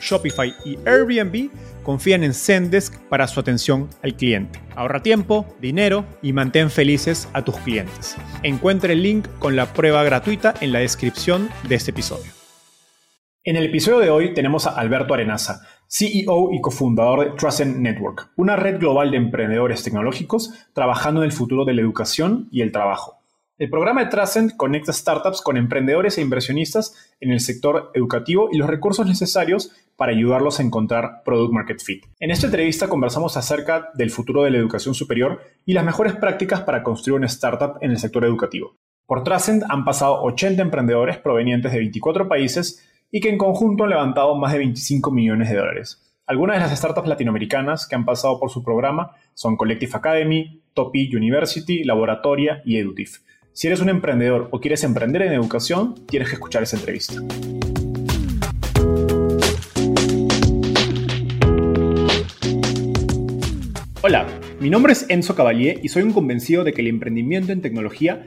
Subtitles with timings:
[0.00, 1.50] Shopify y Airbnb
[1.82, 4.60] confían en Zendesk para su atención al cliente.
[4.74, 8.16] Ahorra tiempo, dinero y mantén felices a tus clientes.
[8.42, 12.32] Encuentre el link con la prueba gratuita en la descripción de este episodio.
[13.44, 18.32] En el episodio de hoy tenemos a Alberto Arenaza, CEO y cofundador de Truscent Network,
[18.34, 22.72] una red global de emprendedores tecnológicos trabajando en el futuro de la educación y el
[22.72, 23.20] trabajo.
[23.58, 28.58] El programa de Trascend conecta startups con emprendedores e inversionistas en el sector educativo y
[28.58, 32.04] los recursos necesarios para ayudarlos a encontrar Product Market Fit.
[32.20, 36.60] En esta entrevista conversamos acerca del futuro de la educación superior y las mejores prácticas
[36.60, 38.76] para construir una startup en el sector educativo.
[39.06, 43.90] Por Trascend han pasado 80 emprendedores provenientes de 24 países y que en conjunto han
[43.90, 46.02] levantado más de 25 millones de dólares.
[46.26, 51.16] Algunas de las startups latinoamericanas que han pasado por su programa son Collective Academy, Topi
[51.16, 53.20] University, Laboratoria y Edutif.
[53.56, 57.14] Si eres un emprendedor o quieres emprender en educación, tienes que escuchar esa entrevista.
[64.02, 64.26] Hola,
[64.60, 68.26] mi nombre es Enzo Cavalier y soy un convencido de que el emprendimiento en tecnología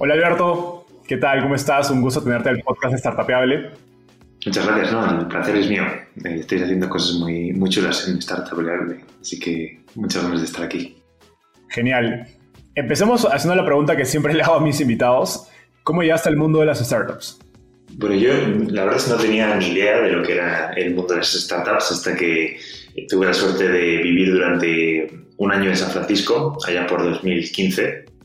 [0.00, 1.42] Hola Alberto, ¿qué tal?
[1.42, 1.90] ¿Cómo estás?
[1.90, 3.70] Un gusto tenerte en el podcast Startapeable.
[4.46, 5.82] Muchas gracias, no, el placer es mío.
[6.24, 10.64] Eh, estáis haciendo cosas muy, muy chulas en Startapeable, así que muchas ganas de estar
[10.64, 10.96] aquí.
[11.70, 12.28] Genial.
[12.76, 15.48] Empecemos haciendo la pregunta que siempre le hago a mis invitados.
[15.82, 17.40] ¿Cómo llegaste al mundo de las startups?
[17.94, 18.32] Bueno, yo
[18.68, 21.20] la verdad es que no tenía ni idea de lo que era el mundo de
[21.20, 22.56] las startups hasta que
[23.08, 28.17] tuve la suerte de vivir durante un año en San Francisco, allá por 2015.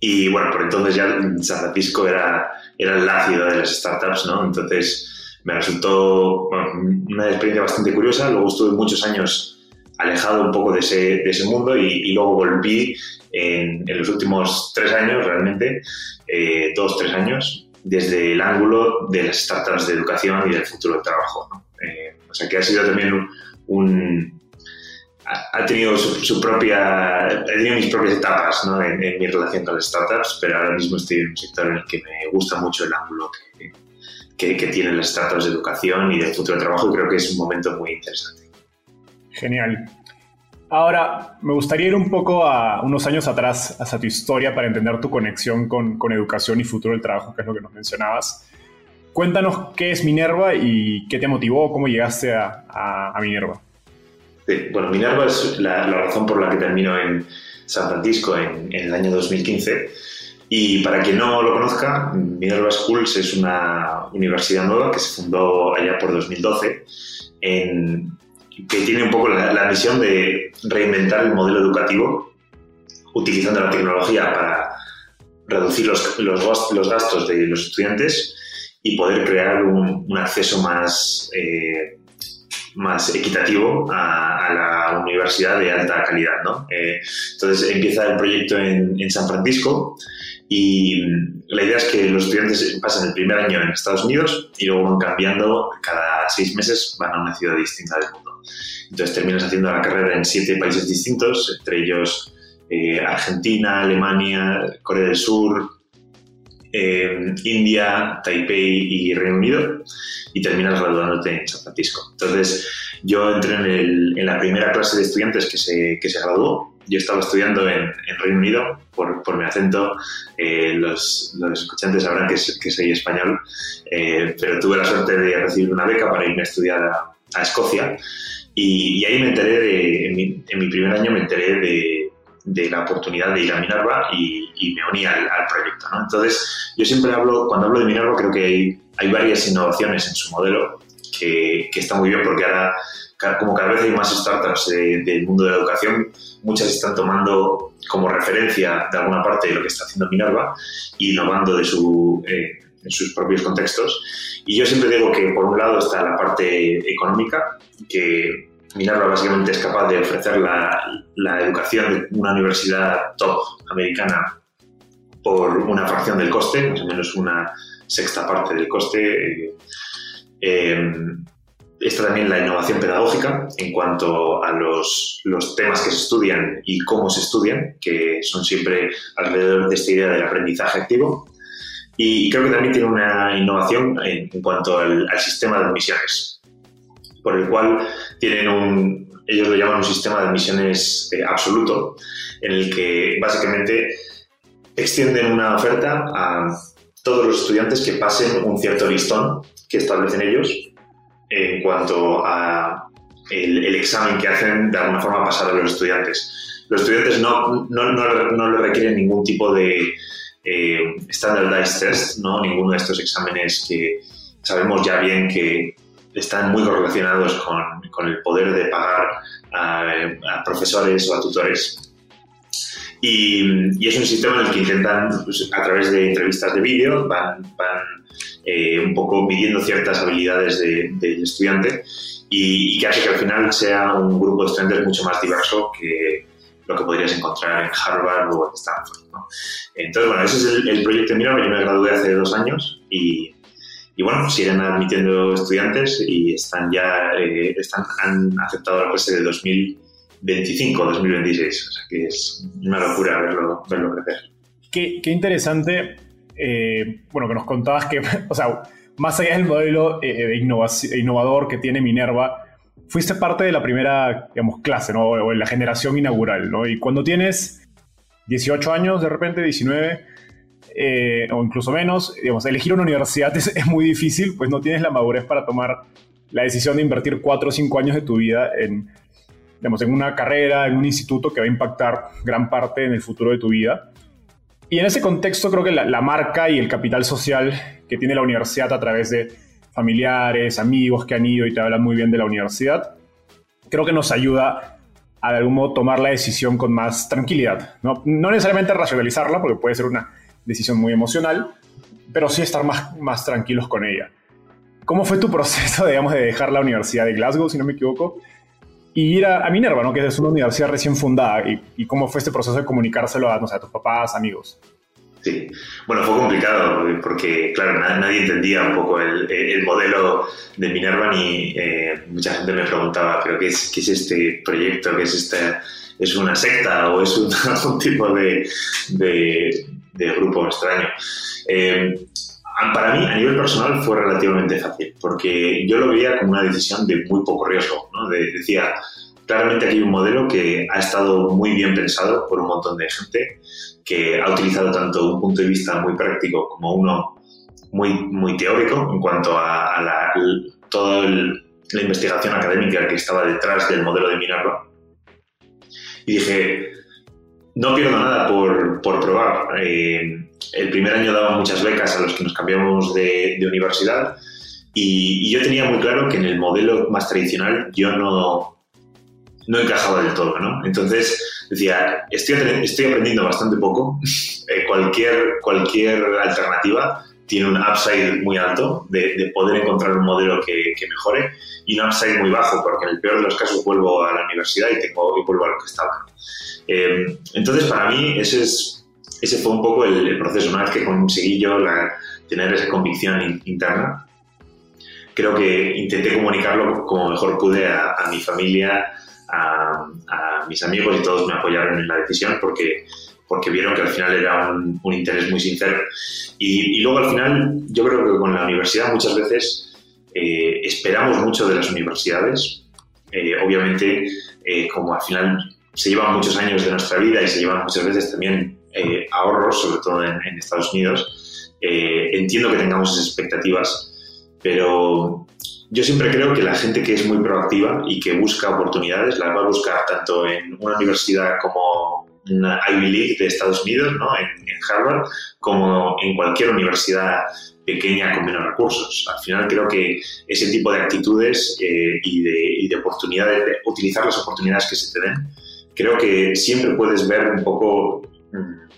[0.00, 1.08] Y bueno, por entonces ya
[1.40, 4.44] San Francisco era, era la ciudad de las startups, ¿no?
[4.44, 8.30] Entonces me resultó una experiencia bastante curiosa.
[8.30, 9.56] Luego estuve muchos años
[9.98, 12.94] alejado un poco de ese, de ese mundo y, y, luego volví
[13.32, 15.80] en, en, los últimos tres años, realmente,
[16.26, 20.94] eh, dos, tres años, desde el ángulo de las startups de educación y del futuro
[20.94, 21.48] del trabajo.
[21.52, 21.64] ¿no?
[21.86, 23.28] Eh, o sea que ha sido también un...
[23.68, 24.35] un
[25.26, 28.80] ha tenido su, su, propia, he tenido mis propias etapas ¿no?
[28.80, 31.76] en, en, mi relación con las startups, pero ahora mismo estoy en un sector en
[31.78, 33.72] el que me gusta mucho el ángulo que,
[34.36, 37.16] que, que tienen las startups de educación y del futuro del trabajo y creo que
[37.16, 38.50] es un momento muy interesante.
[39.32, 39.90] Genial.
[40.68, 45.00] Ahora, me gustaría ir un poco a unos años atrás, hacia tu historia, para entender
[45.00, 48.48] tu conexión con, con, educación y futuro del trabajo, que es lo que nos mencionabas.
[49.12, 53.60] Cuéntanos qué es Minerva y qué te motivó, cómo llegaste a, a, a Minerva.
[54.72, 57.26] Bueno, Minerva es la, razón por la que termino en
[57.66, 59.90] San Francisco en, en, el año 2015.
[60.48, 65.74] Y para quien no lo conozca, Minerva Schools es una universidad nueva que se fundó
[65.74, 66.84] allá por 2012
[67.40, 68.16] en,
[68.68, 72.32] que tiene un poco la, misión de reinventar el modelo educativo
[73.14, 74.70] utilizando la tecnología para
[75.48, 78.34] reducir los, los, gastos de los estudiantes
[78.82, 81.95] y poder crear un, un acceso más, eh,
[82.76, 86.42] más equitativo a, a, la universidad de alta calidad.
[86.44, 86.66] ¿no?
[86.70, 87.00] Eh,
[87.32, 89.96] entonces empieza el proyecto en, en San Francisco
[90.48, 91.00] y
[91.48, 94.84] la idea es que los estudiantes pasan el primer año en Estados Unidos y luego
[94.84, 98.30] van cambiando cada seis meses, van a una ciudad distinta del mundo.
[98.90, 102.32] Entonces terminas haciendo la carrera en siete países distintos, entre ellos
[102.70, 105.70] eh, Argentina, Alemania, Corea del Sur,
[106.72, 109.82] eh, India, Taipei y Reino Unido.
[110.36, 112.10] Y terminas graduándote en San Francisco.
[112.12, 112.68] Entonces,
[113.02, 116.74] yo entré en, la primera clase de estudiantes que se, que se graduó.
[116.88, 119.96] Yo estaba estudiando en, Reino Unido, por, por mi acento,
[120.36, 123.40] eh, los, los, escuchantes sabrán que, que soy español,
[123.90, 127.96] eh, pero tuve la suerte de recibir una beca para irme a estudiar a, Escocia.
[128.54, 132.10] Y, ahí me enteré, de, en mi, en mi primer año me enteré de,
[132.44, 135.86] de la oportunidad de ir a Minerva y, me uní al, proyecto.
[135.90, 136.02] ¿no?
[136.02, 140.14] Entonces, yo siempre hablo, cuando hablo de Minerva, creo que hay, hay varias innovaciones en
[140.14, 140.80] su modelo
[141.18, 142.74] que, que está muy bien porque ahora,
[143.38, 146.12] como cada vez hay más startups del mundo de la educación,
[146.42, 150.54] muchas están tomando como referencia de alguna parte lo que está haciendo Minerva
[150.98, 154.42] y innovando de su, eh, en sus propios contextos.
[154.46, 157.58] Y yo siempre digo que por un lado está la parte económica,
[157.88, 163.40] que Minerva básicamente es capaz de ofrecer la, la, educación de una universidad top
[163.70, 164.38] americana
[165.22, 167.52] por una fracción del coste, más o menos una
[167.86, 169.54] sexta parte del coste.
[170.40, 170.92] Eh,
[171.80, 176.78] está también la innovación pedagógica en cuanto a los, los, temas que se estudian y
[176.80, 181.28] cómo se estudian, que son siempre alrededor de esta idea del aprendizaje activo.
[181.98, 186.36] Y creo que también tiene una innovación en, cuanto al, al sistema de admisiones
[187.26, 187.88] por el cual
[188.20, 191.96] tienen un, ellos lo llaman un sistema de admisiones eh, absoluto,
[192.40, 193.88] en el que básicamente
[194.76, 196.56] extienden una oferta a
[197.06, 200.52] todos los estudiantes que pasen un cierto listón que establecen ellos
[201.30, 202.88] en cuanto a
[203.30, 206.66] el, examen que hacen de alguna forma pasar a los estudiantes.
[206.68, 209.94] Los estudiantes no, no, le requieren ningún tipo de
[210.42, 212.40] eh, standardized test, ¿no?
[212.40, 214.00] ninguno de estos exámenes que
[214.42, 215.76] sabemos ya bien que
[216.12, 217.40] están muy correlacionados
[217.92, 219.06] con el poder de pagar
[219.54, 221.85] a, profesores o a tutores.
[223.00, 226.60] Y, y, es un sistema en el que intentan, pues, a través de entrevistas de
[226.60, 227.82] vídeo, van, van
[228.44, 231.84] eh, un poco midiendo ciertas habilidades del de estudiante
[232.30, 236.26] y, que hace que al final sea un grupo de estudiantes mucho más diverso que
[236.66, 239.12] lo que podrías encontrar en Harvard o en Stanford.
[239.12, 239.26] ¿no?
[239.74, 241.36] Entonces, bueno, ese es el, el proyecto Mira.
[241.38, 243.34] Yo me gradué hace dos años y,
[243.96, 249.22] y bueno, siguen admitiendo estudiantes y están ya, eh, están, han aceptado la clase de
[250.22, 251.68] 2025, 2026.
[251.68, 254.30] O sea que es una locura verlo, crecer.
[254.70, 255.96] Qué, interesante,
[256.36, 258.62] eh, bueno, que nos contabas que, o sea,
[258.98, 262.44] más allá del modelo eh, innovador que tiene Minerva,
[262.88, 265.06] fuiste parte de la primera, digamos, clase, ¿no?
[265.06, 266.66] O la generación inaugural, ¿no?
[266.66, 267.66] Y cuando tienes
[268.26, 270.16] 18 años, de repente, 19
[270.78, 274.90] eh, o incluso menos, digamos, elegir una universidad es, muy difícil, pues no tienes la
[274.90, 275.84] madurez para tomar
[276.30, 278.88] la decisión de invertir cuatro o cinco años de tu vida en,
[279.58, 283.00] digamos, en una carrera, en un instituto que va a impactar gran parte en el
[283.00, 283.90] futuro de tu vida.
[284.68, 287.52] Y en ese contexto creo que la, la marca y el capital social
[287.88, 289.32] que tiene la universidad a través de
[289.72, 292.96] familiares, amigos que han ido y te hablan muy bien de la universidad,
[293.68, 294.78] creo que nos ayuda
[295.20, 297.74] a de algún modo tomar la decisión con más tranquilidad.
[297.82, 300.10] No, no necesariamente racionalizarla, porque puede ser una
[300.44, 301.50] decisión muy emocional,
[302.12, 304.10] pero sí estar más, más tranquilos con ella.
[304.84, 308.18] ¿Cómo fue tu proceso, digamos, de dejar la Universidad de Glasgow, si no me equivoco,
[308.96, 309.92] y ir a, Minerva, ¿no?
[309.92, 311.44] que es una universidad recién fundada?
[311.76, 314.58] Y, cómo fue este proceso de comunicárselo a, tus papás, amigos?
[315.20, 315.48] Sí,
[315.86, 320.26] bueno, fue complicado porque, claro, nadie entendía un poco el, el modelo
[320.56, 324.96] de Minerva ni eh, mucha gente me preguntaba, ¿pero qué es, qué es este proyecto?
[324.96, 325.36] ¿Qué es este?
[325.98, 328.48] ¿Es una secta o es un, algún tipo de,
[329.96, 330.88] de grupo extraño.
[331.48, 331.94] Eh,
[332.72, 336.86] para mí, a nivel personal, fue relativamente fácil, porque yo lo veía como una decisión
[336.86, 337.85] de muy poco riesgo.
[337.96, 338.08] ¿No?
[338.08, 338.74] decía,
[339.26, 342.88] claramente aquí hay un modelo que ha estado muy bien pensado por un montón de
[342.88, 343.40] gente,
[343.84, 347.16] que ha utilizado tanto un punto de vista muy práctico como uno
[347.72, 350.12] muy, muy teórico en cuanto a, la,
[350.70, 354.66] toda la investigación académica que estaba detrás del modelo de Minerva.
[356.06, 356.72] Y dije,
[357.56, 359.60] no pierdo nada por, por probar.
[359.60, 364.16] Eh, el primer año daba muchas becas a los que nos cambiamos de, de universidad
[364.78, 368.58] y, yo tenía muy claro que en el modelo más tradicional yo no,
[369.48, 370.64] no encajaba del todo, ¿no?
[370.66, 373.98] Entonces decía, estoy, estoy aprendiendo bastante poco,
[374.48, 380.40] eh, cualquier, cualquier alternativa tiene un upside muy alto de, de poder encontrar un modelo
[380.44, 381.32] que, que, mejore
[381.64, 384.24] y un upside muy bajo, porque en el peor de los casos vuelvo a la
[384.26, 386.06] universidad y, tengo, y vuelvo a lo que estaba.
[386.68, 388.86] Eh, entonces, para mí, ese, es,
[389.22, 390.50] ese fue un poco el, proceso.
[390.50, 391.56] Una vez que conseguí yo
[392.28, 394.05] tener esa convicción interna,
[395.16, 398.92] creo que intenté comunicarlo como mejor pude a, mi familia,
[399.28, 399.88] a,
[400.46, 402.84] mis amigos y todos me apoyaron en la decisión porque,
[403.26, 405.80] porque vieron que al final era un, interés muy sincero.
[406.38, 409.74] Y, y, luego al final yo creo que con la universidad muchas veces
[410.14, 412.62] eh, esperamos mucho de las universidades.
[413.42, 414.06] obviamente,
[414.72, 415.38] como al final
[415.72, 418.58] se llevan muchos años de nuestra vida y se llevan muchas veces también
[419.10, 423.95] ahorros, sobre todo en, en Estados Unidos, entiendo que tengamos esas expectativas,
[424.46, 425.26] pero
[425.70, 429.30] yo siempre creo que la gente que es muy proactiva y que busca oportunidades las
[429.30, 434.06] va a buscar tanto en una universidad como una Ivy League de Estados Unidos, ¿no?
[434.16, 435.08] en, Harvard,
[435.40, 437.22] como en cualquier universidad
[437.66, 439.04] pequeña con menos recursos.
[439.12, 443.56] Al final creo que ese tipo de actitudes eh, y, de, y, de, oportunidades, de
[443.64, 445.14] utilizar las oportunidades que se te den,
[445.74, 448.68] creo que siempre puedes ver un poco mm,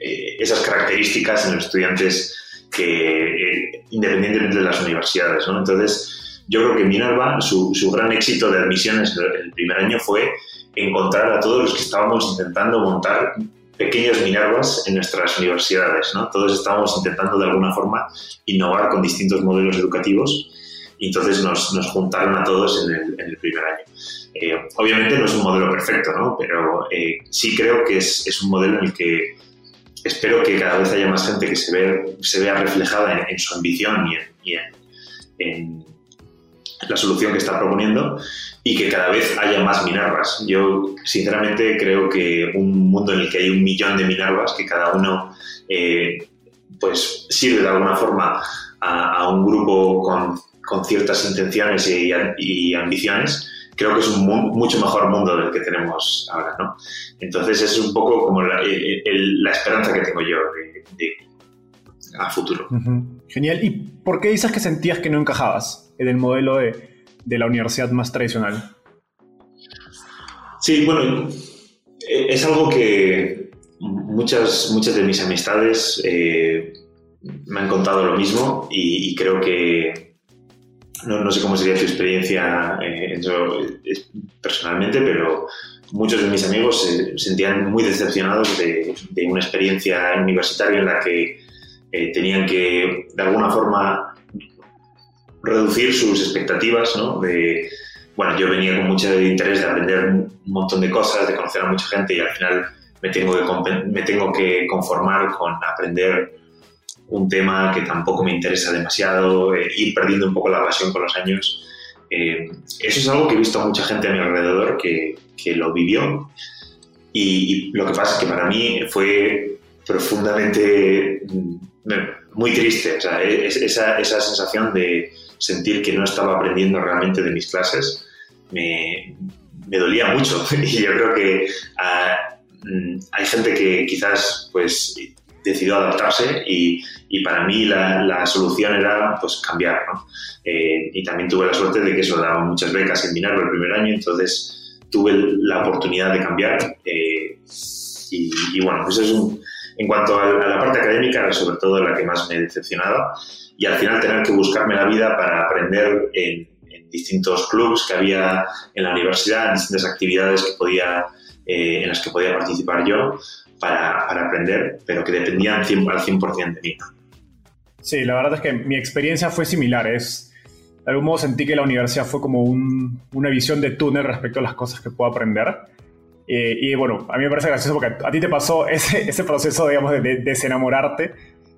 [0.00, 2.34] eh, esas características en los estudiantes
[2.70, 3.47] que, eh,
[3.90, 5.46] independientemente de las universidades.
[5.48, 5.58] ¿no?
[5.58, 10.30] Entonces, yo creo que Minerva, su, su gran éxito de admisiones el primer año fue
[10.74, 13.34] encontrar a todos los que estábamos intentando montar
[13.76, 16.10] pequeños Minervas en nuestras universidades.
[16.14, 16.28] ¿no?
[16.30, 18.06] Todos estábamos intentando de alguna forma
[18.46, 20.50] innovar con distintos modelos educativos
[20.98, 23.84] y entonces nos, nos juntaron a todos en el, en el primer año.
[24.34, 26.36] Eh, obviamente no es un modelo perfecto, ¿no?
[26.38, 29.36] pero eh, sí creo que es, es, un modelo en el que
[30.08, 33.54] espero que cada vez haya más gente que se, ve, se vea reflejada en, su
[33.54, 34.62] ambición y en,
[35.38, 35.84] y en
[36.88, 38.20] la solución que está proponiendo
[38.62, 40.44] y que cada vez haya más Minervas.
[40.46, 44.66] Yo, sinceramente, creo que un mundo en el que hay un millón de Minervas, que
[44.66, 45.34] cada uno
[45.68, 46.28] eh,
[46.78, 48.42] pues sirve de alguna forma
[48.80, 55.08] a, un grupo con, con ciertas intenciones y, ambiciones, creo que es un mucho mejor
[55.08, 56.76] mundo del que tenemos ahora, ¿no?
[57.20, 60.36] Entonces es un poco como la, la esperanza que tengo yo
[60.98, 61.12] de,
[62.18, 62.68] a futuro.
[63.28, 63.64] Genial.
[63.64, 63.70] ¿Y
[64.04, 65.88] por qué dices que sentías que no encajabas?
[65.98, 68.76] en el modelo de, de la universidad más tradicional?
[70.60, 71.28] Sí, bueno,
[72.08, 76.72] eh, es algo que muchas, muchas de mis amistades eh,
[77.46, 80.07] me han contado lo mismo y, creo que
[81.06, 83.20] no, no, sé cómo sería tu experiencia eh,
[84.40, 85.46] personalmente, pero
[85.92, 91.00] muchos de mis amigos se sentían muy decepcionados de, de una experiencia universitaria en la
[91.00, 91.40] que
[92.12, 94.14] tenían que, de alguna forma,
[95.42, 97.20] reducir sus expectativas, ¿no?
[97.20, 97.70] De,
[98.16, 101.70] bueno, yo venía con mucho interés de aprender un montón de cosas, de conocer a
[101.70, 102.66] mucha gente y al final
[103.02, 103.32] me tengo
[103.64, 106.36] que, me tengo que conformar con aprender
[107.08, 111.02] un tema que tampoco me interesa demasiado, eh, ir perdiendo un poco la pasión con
[111.02, 111.64] los años.
[112.10, 112.50] Eh,
[112.80, 115.72] eso es algo que he visto a mucha gente a mi alrededor que, que lo
[115.72, 116.30] vivió
[117.12, 121.56] y, lo que pasa es que para mí fue profundamente mm,
[122.34, 127.50] muy triste, sea, esa, esa sensación de, sentir que no estaba aprendiendo realmente de mis
[127.50, 128.04] clases
[128.50, 129.16] me,
[129.68, 130.44] me dolía mucho.
[130.62, 131.48] y yo creo que
[131.78, 134.94] ah, mm, hay gente que quizás pues
[135.50, 136.82] decidió adaptarse y,
[137.24, 139.80] para mí la, solución era pues cambiar.
[140.44, 143.50] Eh, y también tuve la suerte de que eso daba muchas becas en Minerva el
[143.50, 146.76] primer año, entonces tuve la oportunidad de cambiar.
[146.84, 147.38] Eh,
[148.10, 149.40] y, bueno, pues es un,
[149.76, 153.12] en cuanto a la parte académica, era sobre todo la que más me decepcionaba
[153.56, 156.48] y al final tener que buscarme la vida para aprender en,
[156.90, 161.04] distintos clubs que había en la universidad, en distintas actividades que podía,
[161.44, 163.18] eh, en las que podía participar yo
[163.60, 166.76] para, para aprender, pero que dependían al 100% de mí.
[167.80, 169.86] Sí, la verdad es que mi experiencia fue similar.
[169.86, 170.32] Es,
[170.84, 174.40] de algún modo sentí que la universidad fue como un, una visión de túnel respecto
[174.40, 175.56] a las cosas que puedo aprender.
[176.26, 179.24] Eh, y bueno, a mí me parece gracioso porque a, ti te pasó ese, ese
[179.24, 181.12] proceso, digamos, de, de, desenamorarte,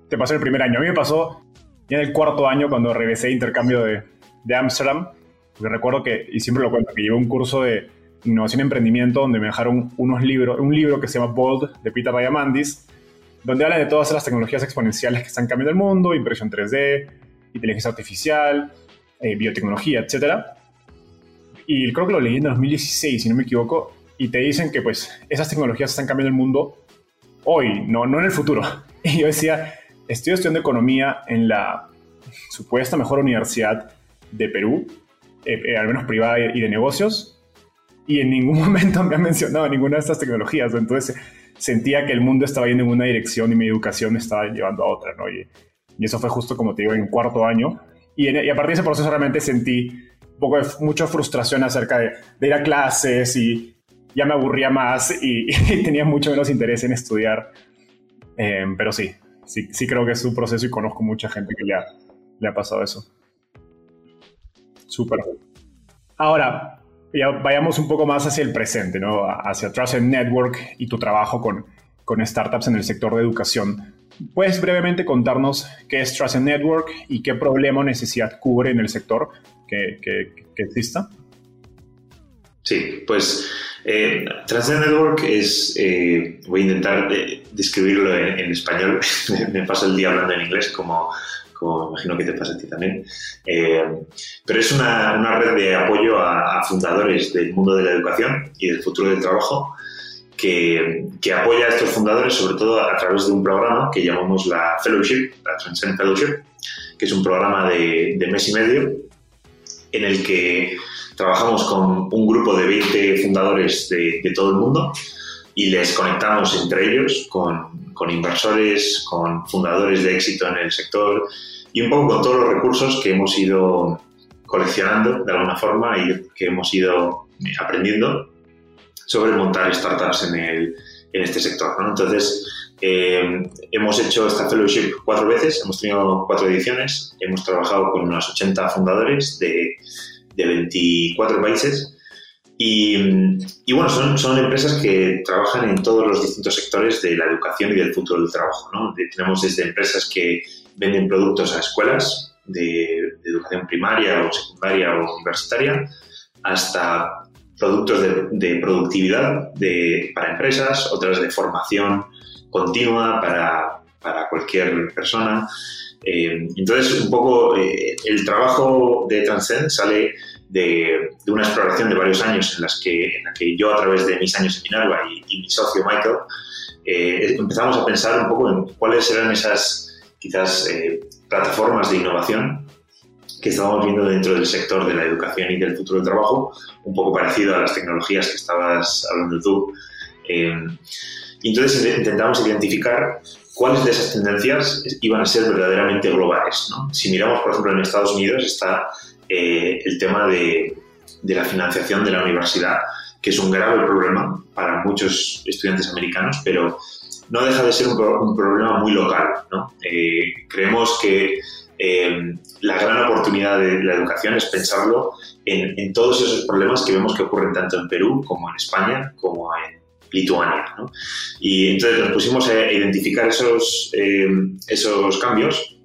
[0.09, 0.77] te pasó el primer año.
[0.77, 1.43] A mí me pasó
[1.89, 4.03] ya en el cuarto año, cuando regresé de intercambio de,
[4.43, 5.09] de Amsterdam,
[5.59, 7.89] recuerdo que, y siempre lo cuento, que llevé un curso de
[8.23, 11.91] innovación y emprendimiento donde me dejaron unos libros, un libro que se llama Bold de
[11.91, 12.87] Peter Diamandis,
[13.43, 17.07] donde habla de todas las tecnologías exponenciales que están cambiando el mundo, impresión 3D,
[17.53, 18.71] inteligencia artificial,
[19.19, 20.43] eh, biotecnología, etc.
[21.65, 24.81] Y creo que lo leí en 2016, si no me equivoco, y te dicen que
[24.81, 26.85] pues esas tecnologías están cambiando el mundo
[27.43, 28.61] hoy, no, no en el futuro.
[29.03, 29.73] Y yo decía,
[30.07, 31.89] estoy estudiando economía en la
[32.51, 33.91] supuesta mejor universidad
[34.31, 34.85] de Perú,
[35.43, 37.40] eh, eh, al menos privada y de negocios,
[38.11, 40.73] y en ningún momento me han mencionado ninguna de estas tecnologías.
[40.73, 41.15] Entonces
[41.57, 44.87] sentía que el mundo estaba yendo en una dirección y mi educación estaba llevando a
[44.87, 45.29] otra, ¿no?
[45.29, 45.47] Y,
[45.99, 47.79] eso fue justo como te digo, en cuarto año.
[48.15, 49.89] Y, y, a partir de ese proceso realmente sentí
[50.33, 53.75] un poco de mucha frustración acerca de, de ir a clases y
[54.15, 55.47] ya me aburría más y,
[55.83, 57.51] tenía mucho menos interés en estudiar.
[58.37, 59.11] Eh, pero sí,
[59.45, 61.85] sí, sí creo que es un proceso y conozco mucha gente que ya
[62.39, 63.05] le ha pasado eso.
[64.87, 65.19] Súper.
[66.17, 66.80] Ahora,
[67.43, 69.25] vayamos un poco más hacia el presente, ¿no?
[69.25, 71.65] Hacia Trusted Network y tu trabajo con,
[72.05, 73.93] con startups en el sector de educación.
[74.33, 78.89] ¿puedes brevemente contarnos qué es Trust Network y qué problema o necesidad cubre en el
[78.89, 79.29] sector
[79.67, 79.99] que,
[80.57, 81.09] exista?
[82.63, 83.49] Sí, pues
[83.85, 88.99] eh, Network es, eh, voy a intentar eh, describirlo en, español,
[89.53, 91.09] me paso el día hablando en inglés como,
[91.61, 93.05] como imagino que te pasa a ti también,
[93.45, 93.83] eh,
[94.43, 98.69] pero es una, una, red de apoyo a, fundadores del mundo de la educación y
[98.69, 99.75] del futuro del trabajo
[100.35, 104.47] que, que, apoya a estos fundadores sobre todo a través de un programa que llamamos
[104.47, 106.37] la Fellowship, la Transcend Fellowship,
[106.97, 108.93] que es un programa de, de mes y medio
[109.91, 110.75] en el que
[111.15, 114.91] trabajamos con un grupo de 20 fundadores de, de todo el mundo
[115.55, 121.27] y les conectamos entre ellos con, con, inversores, con fundadores de éxito en el sector
[121.73, 124.01] y un poco con todos los recursos que hemos ido
[124.45, 127.27] coleccionando de alguna forma y que hemos ido
[127.59, 128.29] aprendiendo
[129.05, 130.75] sobre montar startups en, el,
[131.13, 131.81] en este sector.
[131.81, 131.89] ¿no?
[131.89, 132.45] Entonces,
[132.81, 138.29] eh, hemos hecho esta fellowship cuatro veces, hemos tenido cuatro ediciones, hemos trabajado con unos
[138.29, 139.75] 80 fundadores de,
[140.35, 141.97] de 24 países
[142.63, 147.71] y, bueno, son, son empresas que trabajan en todos los distintos sectores de la educación
[147.71, 148.69] y del futuro del trabajo.
[148.71, 148.93] ¿no?
[149.15, 150.43] tenemos desde empresas que
[150.75, 155.89] venden productos a escuelas de, educación primaria o secundaria o universitaria
[156.43, 157.23] hasta
[157.57, 162.05] productos de, de productividad de, para empresas, otras de formación
[162.51, 165.47] continua para, para cualquier persona.
[166.03, 170.13] Eh, entonces, un poco eh, el trabajo de Transcend sale
[170.51, 174.17] de, una exploración de varios años en, las que, la que yo, a través de
[174.19, 176.17] mis años en Minerva y, mi socio Michael,
[176.85, 180.69] eh, empezamos a pensar un poco en cuáles eran esas quizás
[181.29, 182.67] plataformas de innovación
[183.41, 186.51] que estamos viendo dentro del sector de la educación y del futuro del trabajo,
[186.83, 189.73] un poco parecido a las tecnologías que estabas hablando tú.
[190.27, 193.21] y entonces intentamos identificar
[193.53, 196.67] cuáles de esas tendencias iban a ser verdaderamente globales.
[196.69, 196.93] ¿no?
[196.93, 198.87] Si miramos, por ejemplo, en Estados Unidos está
[199.31, 200.75] eh, el tema de,
[201.21, 202.77] de, la financiación de la universidad,
[203.21, 206.77] que es un grave problema para muchos estudiantes americanos, pero
[207.29, 209.27] no deja de ser un, un problema muy local.
[209.51, 209.73] ¿no?
[209.89, 211.39] Eh, creemos que
[211.79, 215.13] eh, la gran oportunidad de la educación es pensarlo
[215.45, 219.13] en, en, todos esos problemas que vemos que ocurren tanto en Perú como en España,
[219.19, 220.65] como en Lituania.
[220.77, 220.91] ¿no?
[221.39, 224.27] Y entonces nos pusimos a identificar esos, eh,
[224.67, 225.79] esos cambios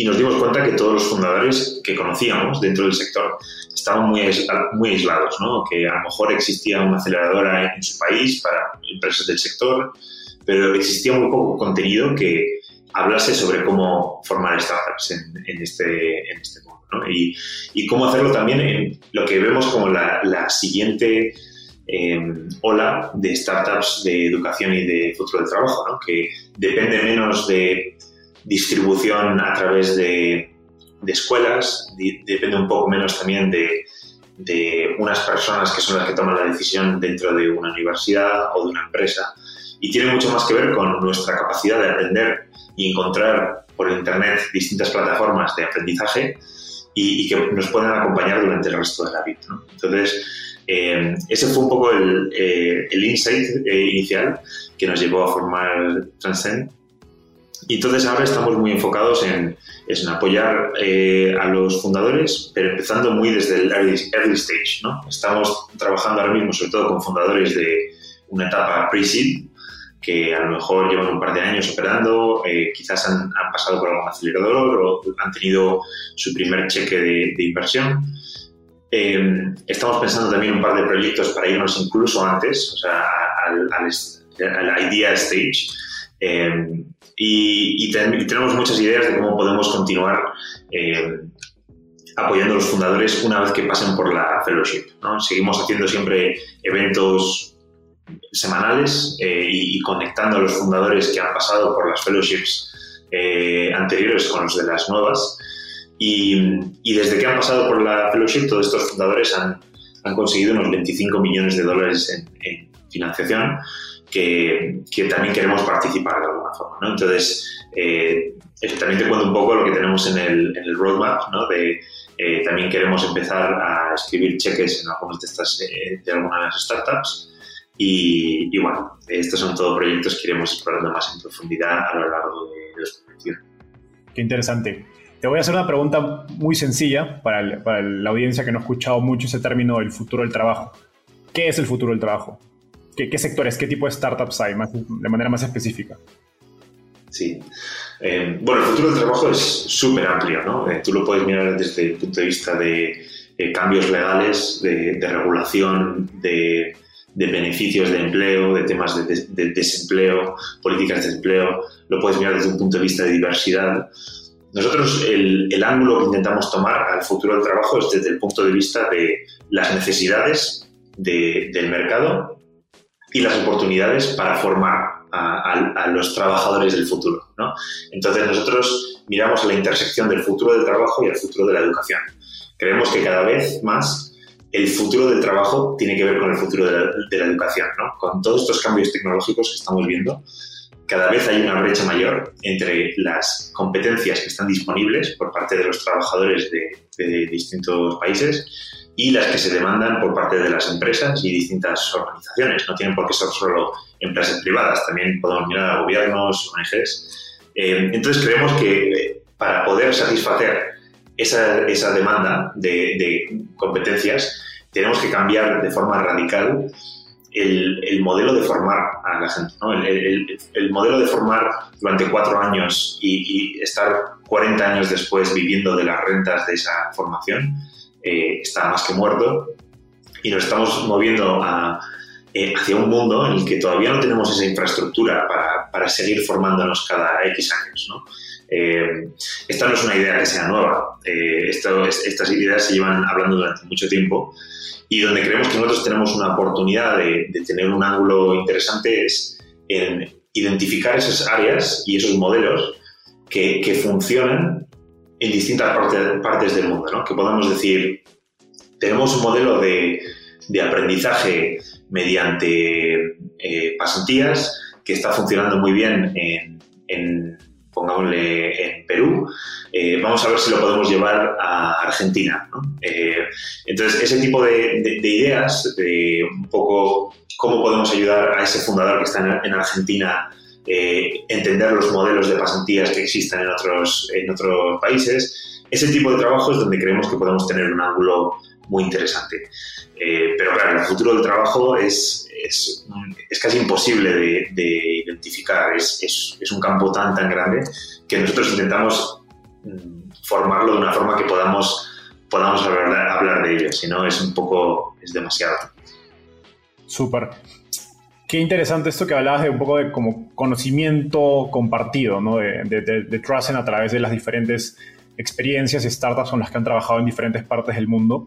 [0.00, 3.36] y nos dimos cuenta que todos los fundadores que conocíamos dentro del sector
[3.70, 4.22] estaban muy,
[4.72, 5.62] muy aislados, ¿no?
[5.68, 9.92] que a lo mejor existía una aceleradora en su país para empresas del sector,
[10.46, 12.60] pero existía muy poco contenido que
[12.94, 16.80] hablase sobre cómo formar startups en, en este, en este mundo.
[16.92, 17.10] ¿no?
[17.10, 17.36] Y,
[17.74, 21.34] y, cómo hacerlo también en lo que vemos como la, la siguiente
[21.92, 25.98] Em, ola de startups de educación y de futuro del trabajo, ¿no?
[25.98, 27.96] que depende menos de
[28.50, 30.52] distribución a través de,
[31.06, 31.94] escuelas,
[32.26, 33.86] depende un poco menos también de,
[34.98, 38.70] unas personas que son las que toman la decisión dentro de una universidad o de
[38.70, 39.32] una empresa,
[39.80, 44.40] y tiene mucho más que ver con nuestra capacidad de aprender y encontrar por Internet
[44.52, 46.36] distintas plataformas de aprendizaje
[46.94, 49.40] y, que nos puedan acompañar durante el resto de la vida.
[49.72, 54.40] Entonces, eh, ese fue un poco el, eh, insight eh, inicial
[54.76, 56.79] que nos llevó a formar Transcend.
[57.70, 59.56] Y entonces ahora estamos muy enfocados en,
[59.86, 60.72] en apoyar
[61.40, 64.80] a los fundadores, pero empezando muy desde el early, early, stage.
[64.82, 65.00] ¿no?
[65.08, 67.92] Estamos trabajando ahora mismo sobre todo con fundadores de
[68.26, 69.44] una etapa pre-seed,
[70.02, 72.42] que a lo mejor llevan un par de años operando,
[72.74, 75.80] quizás han, han, pasado por algún acelerador o han tenido
[76.16, 78.04] su primer cheque de, de inversión
[78.90, 83.04] eh, estamos pensando también un par de proyectos para irnos incluso antes, o sea,
[83.46, 85.68] al, al, al idea stage.
[86.18, 86.79] Eh,
[87.16, 90.32] y, y, ten, y, tenemos muchas ideas de cómo podemos continuar
[90.72, 91.20] eh,
[92.16, 94.86] apoyando a los fundadores una vez que pasen por la fellowship.
[95.02, 95.20] ¿no?
[95.20, 97.56] Seguimos haciendo siempre eventos
[98.32, 102.72] semanales eh, y, y, conectando a los fundadores que han pasado por las fellowships
[103.10, 105.38] eh, anteriores con los de las nuevas.
[105.98, 109.60] Y, y, desde que han pasado por la fellowship, todos estos fundadores han,
[110.04, 113.58] han conseguido unos 25 millones de dólares en, en financiación
[114.10, 116.76] que, también queremos participar de alguna forma.
[116.80, 116.90] ¿no?
[116.90, 118.34] Entonces, eh,
[118.78, 121.46] también te cuento un poco lo que tenemos en el, roadmap, ¿no?
[121.48, 121.80] de,
[122.18, 127.28] eh, también queremos empezar a escribir cheques en algunas de estas, eh, de algunas startups.
[127.78, 132.10] Y, y, bueno, estos son todos proyectos que iremos explorando más en profundidad a lo
[132.10, 133.38] largo de 2021.
[134.14, 134.86] Qué interesante.
[135.20, 138.62] Te voy a hacer una pregunta muy sencilla para, para, la audiencia que no ha
[138.62, 140.72] escuchado mucho ese término del futuro del trabajo.
[141.32, 142.38] ¿Qué es el futuro del trabajo?
[142.96, 145.96] ¿Qué, sectores, qué tipo de startups hay de manera más específica?
[147.10, 147.40] Sí.
[148.00, 150.70] Eh, bueno, el futuro del trabajo es súper amplio, ¿no?
[150.70, 154.98] Eh, tú lo puedes mirar desde el punto de vista de eh, cambios legales, de,
[155.00, 156.76] regulación, de,
[157.14, 161.62] beneficios de empleo, de temas de, desempleo, políticas de desempleo.
[161.88, 163.90] Lo puedes mirar desde un punto de vista de diversidad.
[164.52, 168.44] Nosotros el, el ángulo que intentamos tomar al futuro del trabajo es desde el punto
[168.44, 172.39] de vista de las necesidades del mercado
[173.12, 177.24] y las oportunidades para formar a, los trabajadores del futuro.
[177.36, 177.52] ¿no?
[177.90, 182.00] Entonces nosotros miramos la intersección del futuro del trabajo y el futuro de la educación.
[182.58, 184.14] Creemos que cada vez más
[184.52, 187.68] el futuro del trabajo tiene que ver con el futuro de la, educación.
[187.78, 187.98] ¿no?
[187.98, 190.22] Con todos estos cambios tecnológicos que estamos viendo,
[190.86, 195.64] cada vez hay una brecha mayor entre las competencias que están disponibles por parte de
[195.64, 201.24] los trabajadores de distintos países y las que se demandan por parte de las empresas
[201.24, 202.64] y distintas organizaciones.
[202.68, 207.40] No tienen por qué ser solo empresas privadas, también podemos mirar a gobiernos, ONGs.
[207.54, 210.74] Eh, entonces creemos que eh, para poder satisfacer
[211.16, 216.70] esa, esa demanda de, de, competencias, tenemos que cambiar de forma radical
[217.32, 219.54] el, el modelo de formar a la gente.
[219.60, 219.72] ¿no?
[219.72, 221.48] El, el, el, modelo de formar
[221.80, 223.94] durante cuatro años y, y estar
[224.26, 227.56] 40 años después viviendo de las rentas de esa formación
[228.02, 229.54] eh, está más que muerto
[230.22, 231.44] y nos estamos moviendo
[232.34, 236.22] eh, hacia un mundo en el que todavía no tenemos esa infraestructura para, para seguir
[236.22, 237.88] formándonos cada X años.
[237.90, 238.04] ¿no?
[238.48, 239.08] Eh,
[239.48, 243.88] esta no es una idea que sea nueva, estas ideas se llevan hablando durante mucho
[243.88, 244.34] tiempo
[244.88, 249.38] y donde creemos que nosotros tenemos una oportunidad de, de tener un ángulo interesante es
[249.68, 252.74] en identificar esas áreas y esos modelos
[253.28, 254.66] que, que funcionan
[255.20, 255.76] en distintas
[256.22, 257.04] partes del mundo, ¿no?
[257.04, 258.02] Que podamos decir,
[258.80, 260.00] tenemos un modelo de,
[260.48, 261.58] de aprendizaje
[261.90, 267.38] mediante eh, pasantías que está funcionando muy bien en,
[267.70, 269.28] pongámosle, en Perú.
[269.72, 272.48] Eh, vamos a ver si lo podemos llevar a Argentina.
[272.80, 273.26] Eh,
[273.66, 278.60] entonces, ese tipo de, de, de, ideas, de un poco cómo podemos ayudar a ese
[278.60, 280.30] fundador que está en Argentina
[280.66, 285.62] eh, entender los modelos de pasantías que existen en otros, en otros países.
[285.70, 288.34] Ese tipo de trabajo es donde creemos que podemos tener un ángulo
[288.68, 289.36] muy interesante.
[289.96, 292.86] Eh, pero claro, el futuro del trabajo es, es,
[293.28, 295.98] es casi imposible de, de identificar, es,
[296.40, 297.62] es, un campo tan, tan grande
[298.08, 299.22] que nosotros intentamos
[299.64, 301.86] mm, formarlo de una forma que podamos,
[302.30, 305.56] podamos hablar, hablar de ello, si no es un poco, es demasiado.
[306.86, 307.30] Súper.
[308.26, 312.38] Qué interesante esto que hablabas de un poco de como conocimiento compartido, ¿no?
[312.38, 314.78] De, de, de, a través de las diferentes
[315.18, 318.26] experiencias y startups con las que han trabajado en diferentes partes del mundo.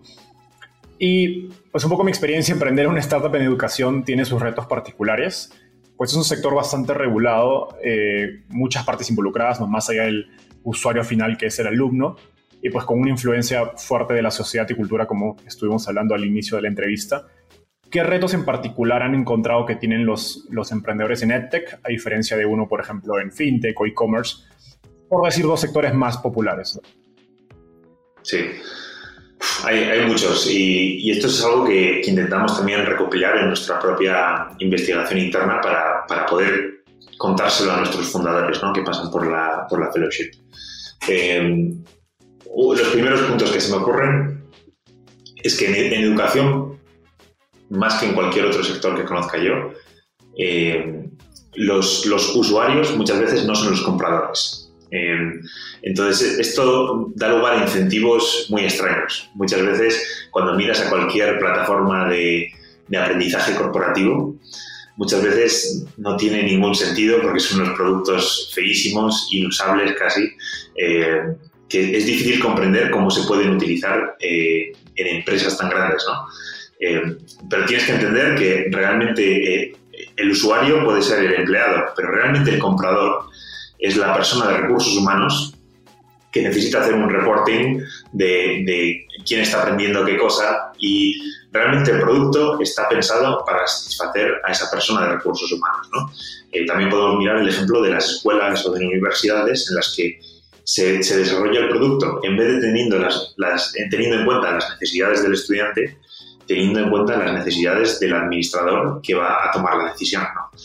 [1.00, 5.52] Y pues un poco mi experiencia emprender una startup en educación tiene sus retos particulares.
[5.98, 10.28] Pues es un sector bastante regulado, eh, muchas partes involucradas, no más allá del
[10.62, 12.16] usuario final que es el alumno,
[12.62, 16.24] y pues con una influencia fuerte de la sociedad y cultura como estuvimos hablando al
[16.24, 17.26] inicio de la entrevista.
[17.94, 22.44] ¿Qué retos en particular han encontrado que tienen los, emprendedores en EdTech, a diferencia de
[22.44, 24.38] uno, por ejemplo, en FinTech o e-commerce,
[25.08, 26.80] por decir dos sectores más populares?
[28.24, 28.40] Sí,
[29.64, 35.62] hay, muchos y, esto es algo que, intentamos también recopilar en nuestra propia investigación interna
[35.62, 36.84] para, poder
[37.20, 38.74] contárselo a nuestros fundadores ¿no?
[38.74, 40.32] que pasan por la, por la fellowship.
[41.08, 41.70] Eh,
[42.76, 44.46] los primeros puntos que se me ocurren
[45.44, 46.73] es que en educación
[47.74, 49.74] más que en cualquier otro sector que conozca yo,
[50.38, 51.06] eh,
[51.56, 54.72] los, los, usuarios muchas veces no son los compradores.
[54.92, 55.18] Eh,
[55.82, 59.30] entonces, esto da lugar a incentivos muy extraños.
[59.36, 62.52] Muchas veces, cuando miras a cualquier plataforma de,
[62.88, 64.36] de aprendizaje corporativo,
[64.96, 70.30] muchas veces no tiene ningún sentido porque son unos productos feísimos, inusables casi,
[70.76, 71.36] eh,
[71.68, 76.28] que es difícil comprender cómo se pueden utilizar eh, en empresas tan grandes, ¿no?
[76.80, 77.02] Eh,
[77.50, 79.76] pero tienes que entender que realmente eh,
[80.18, 83.26] el usuario puede ser el empleado, pero realmente el comprador
[83.80, 85.54] es la persona de recursos humanos
[86.32, 87.80] que necesita hacer un reporting
[88.12, 91.16] de, de, quién está aprendiendo qué cosa y
[91.52, 95.88] realmente el producto está pensado para satisfacer a esa persona de recursos humanos.
[95.94, 96.12] ¿no?
[96.52, 100.20] Eh, también podemos mirar el ejemplo de las escuelas o de universidades en las que
[100.64, 104.70] se, se desarrolla el producto en vez de teniendo, las, las, teniendo en cuenta las
[104.72, 105.98] necesidades del estudiante,
[106.48, 110.24] teniendo en cuenta las necesidades del administrador que va a tomar la decisión.
[110.24, 110.58] ¿no?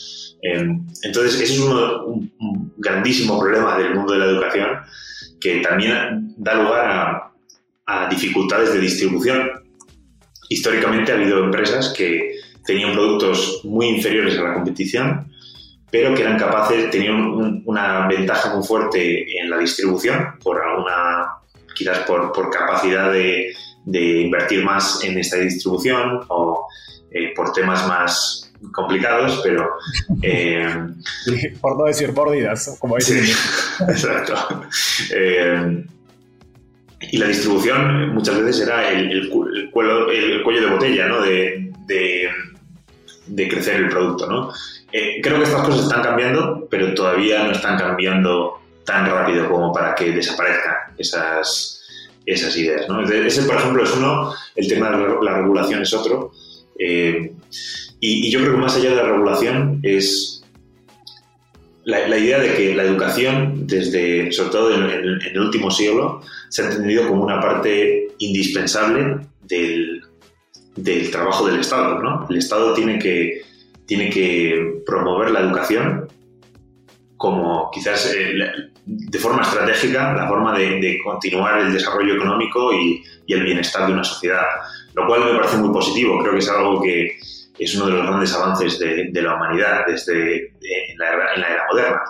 [0.43, 4.69] Eh, entonces, ese es uno, un, un, grandísimo problema del mundo de la educación
[5.41, 7.33] que también da lugar a,
[7.87, 9.51] a dificultades de distribución.
[10.49, 15.33] Históricamente ha habido empresas que tenían productos muy inferiores a la competición,
[15.91, 21.29] pero que eran capaces, tenían una ventaja muy fuerte en la distribución, por alguna,
[21.75, 23.53] quizás por, por capacidad de,
[23.90, 26.66] de, invertir más en esta distribución o
[27.11, 29.70] eh, por temas más complicados, pero...
[30.22, 30.68] Eh,
[31.61, 33.24] por no decir mordidas, como dicen.
[33.88, 34.35] exacto.
[35.14, 35.85] Eh,
[37.01, 41.22] y la distribución muchas veces era el, el, cuello, el cuello, de botella, ¿no?
[41.22, 42.29] De, de,
[43.27, 44.53] de crecer el producto, ¿no?
[44.90, 49.94] Creo que estas cosas están cambiando, pero todavía no están cambiando tan rápido como para
[49.94, 51.78] que desaparezcan esas,
[52.33, 52.87] esas ideas.
[53.27, 56.33] Ese, por ejemplo, es uno, el tema de la regulación es otro.
[56.79, 57.33] Eh,
[58.01, 60.45] y, yo creo que más allá de la regulación es
[61.85, 66.62] la, idea de que la educación, desde, sobre todo en, en, el último siglo, se
[66.62, 70.03] ha entendido como una parte indispensable del,
[70.77, 72.03] del trabajo del Estado.
[72.03, 72.27] ¿no?
[72.29, 73.43] El Estado tiene que
[73.88, 76.09] tiene que promover la educación
[77.17, 83.44] como quizás eh, de forma estratégica la forma de, continuar el desarrollo económico y, el
[83.44, 84.46] bienestar de una sociedad,
[84.94, 86.18] lo cual me parece muy positivo.
[86.20, 87.18] Creo que es algo que
[87.59, 92.01] es uno de los grandes avances de, la humanidad desde en, la era, moderna.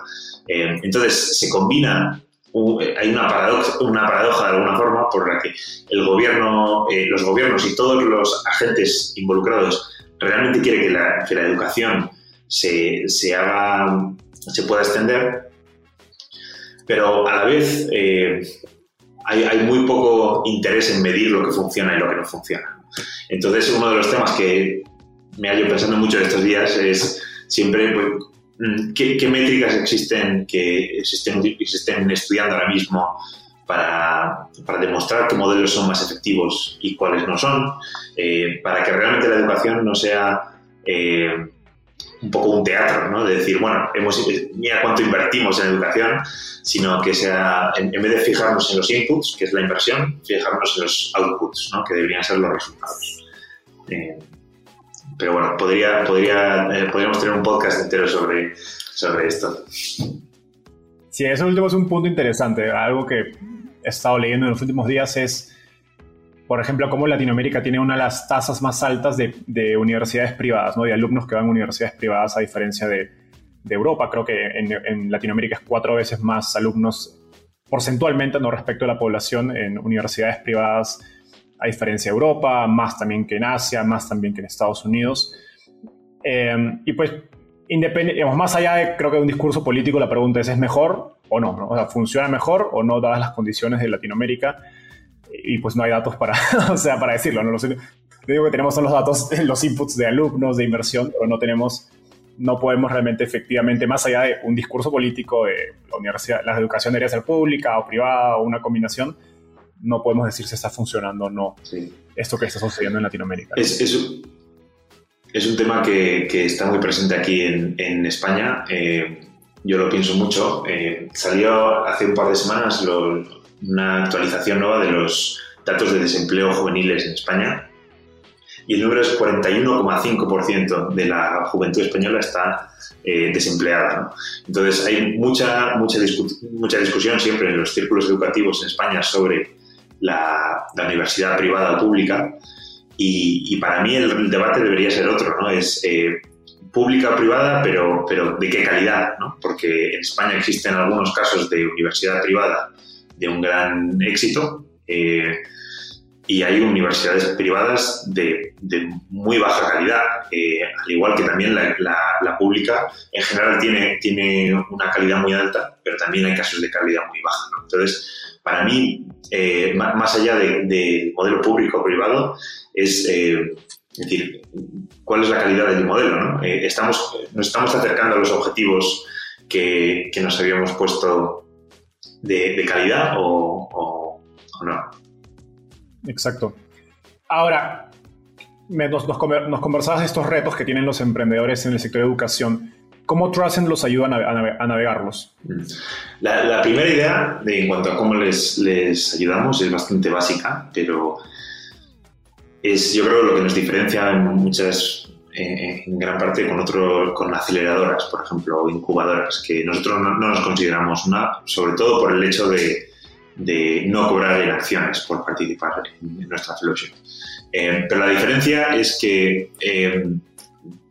[0.47, 2.21] Eh, entonces se combina
[2.99, 5.53] hay una paradoja, de alguna forma por la que
[5.89, 9.89] el gobierno, eh, los gobiernos y todos los agentes involucrados
[10.19, 12.09] realmente quiere que la, que la educación
[12.47, 15.48] se, se, haga, se pueda extender,
[16.89, 18.41] pero a la vez eh,
[19.25, 22.81] hay, muy poco interés en medir lo que funciona y lo que no funciona.
[23.29, 24.81] Entonces, uno de los temas que
[25.37, 28.07] me hallo pensando mucho estos días es siempre pues,
[28.57, 33.07] mm, ¿qué, ¿qué, métricas existen que existen, existen estudiando ahora mismo
[33.67, 37.71] para, para, demostrar qué modelos son más efectivos y cuáles no son,
[38.17, 41.49] eh, para que realmente la educación no sea eh,
[42.21, 43.23] un poco un teatro, ¿no?
[43.23, 46.19] De decir, bueno, hemos, mira cuánto invertimos en educación,
[46.63, 50.77] sino que sea, en, vez de fijarnos en los inputs, que es la inversión, fijarnos
[50.77, 51.83] en los outputs, ¿no?
[51.83, 53.25] Que deberían ser los resultados.
[53.89, 54.19] Eh,
[55.17, 59.65] pero bueno, podría, podría, podríamos tener un podcast entero sobre, sobre esto.
[59.67, 63.31] Sí, eso último es un punto interesante, algo que
[63.83, 65.55] he estado leyendo en los últimos días es,
[66.49, 70.81] por ejemplo, cómo Latinoamérica tiene una de las tasas más altas de, universidades privadas, ¿no?
[70.81, 73.11] de alumnos que van a universidades privadas a diferencia de,
[73.69, 74.09] Europa.
[74.09, 77.21] Creo que en, Latinoamérica es cuatro veces más alumnos
[77.69, 80.99] porcentualmente no respecto a la población en universidades privadas
[81.59, 85.31] a diferencia de Europa, más también que en Asia, más también que en Estados Unidos.
[86.23, 87.13] Eh, y pues,
[88.35, 91.39] más allá de, creo que de un discurso político, la pregunta es, ¿es mejor o
[91.39, 94.57] no, O sea, funciona mejor o no dadas las condiciones de Latinoamérica
[95.43, 96.33] y pues no hay datos para,
[96.71, 97.51] o sea, para decirlo, ¿no?
[97.51, 101.39] Lo digo que tenemos son los datos, los inputs de alumnos, de inversión, pero no
[101.39, 101.89] tenemos,
[102.37, 106.93] no podemos realmente efectivamente, más allá de un discurso político de la universidad, la educación
[106.93, 109.17] debería ser pública o privada o una combinación,
[109.81, 111.55] no podemos decir si está funcionando o no
[112.15, 113.53] esto que está sucediendo en Latinoamérica.
[113.55, 118.65] Es, es, un tema que, que, está muy presente aquí en, en España.
[118.69, 119.21] Eh,
[119.63, 120.63] yo lo pienso mucho.
[120.67, 122.83] Eh, salió hace un par de semanas
[123.61, 127.69] una actualización nueva de los datos de desempleo juveniles en España
[128.69, 132.69] y el número es 41,5% de la juventud española está
[133.03, 134.13] eh, desempleada.
[134.45, 135.97] Entonces hay mucha, mucha,
[136.51, 139.55] mucha discusión siempre en los círculos educativos en España sobre
[140.01, 142.37] la, universidad privada o pública
[142.95, 145.49] y, para mí el, debate debería ser otro, ¿no?
[145.49, 146.21] Es eh,
[146.71, 149.37] pública o privada, pero, pero de qué calidad, ¿no?
[149.41, 152.71] Porque en España existen algunos casos de universidad privada
[153.19, 155.35] de un gran éxito eh,
[156.29, 162.37] y hay universidades privadas de, de muy baja calidad, eh, al igual que también la,
[162.37, 167.01] pública en general tiene, tiene una calidad muy alta, pero también hay casos de calidad
[167.09, 167.49] muy baja.
[167.51, 167.63] ¿no?
[167.63, 172.37] Entonces, para mí, eh, más allá del de modelo público o privado,
[172.75, 173.05] es
[173.97, 174.41] decir,
[175.03, 176.43] ¿cuál es la calidad del modelo?
[176.43, 179.03] Eh, estamos, ¿Nos estamos acercando a los objetivos
[179.49, 181.48] que nos habíamos puesto
[182.21, 184.19] de, calidad o,
[184.63, 184.91] no?
[186.07, 186.55] Exacto.
[187.27, 187.89] Ahora,
[188.69, 192.73] nos, nos, conversabas de estos retos que tienen los emprendedores en el sector de educación.
[193.05, 195.35] ¿Cómo Trusend los ayuda a, navegarlos?
[195.43, 195.61] Mm.
[196.21, 201.17] La, primera idea de, en cuanto a cómo les, les ayudamos es bastante básica, pero
[202.61, 207.33] es yo creo lo que nos diferencia en muchas en gran parte con otro, con
[207.33, 212.23] aceleradoras, por ejemplo, o incubadoras, que nosotros no, nos consideramos una, sobre todo por el
[212.23, 212.87] hecho de,
[213.87, 216.91] no cobrar en acciones por participar en, nuestra fellowship.
[217.51, 220.03] Eh, pero la diferencia es que eh,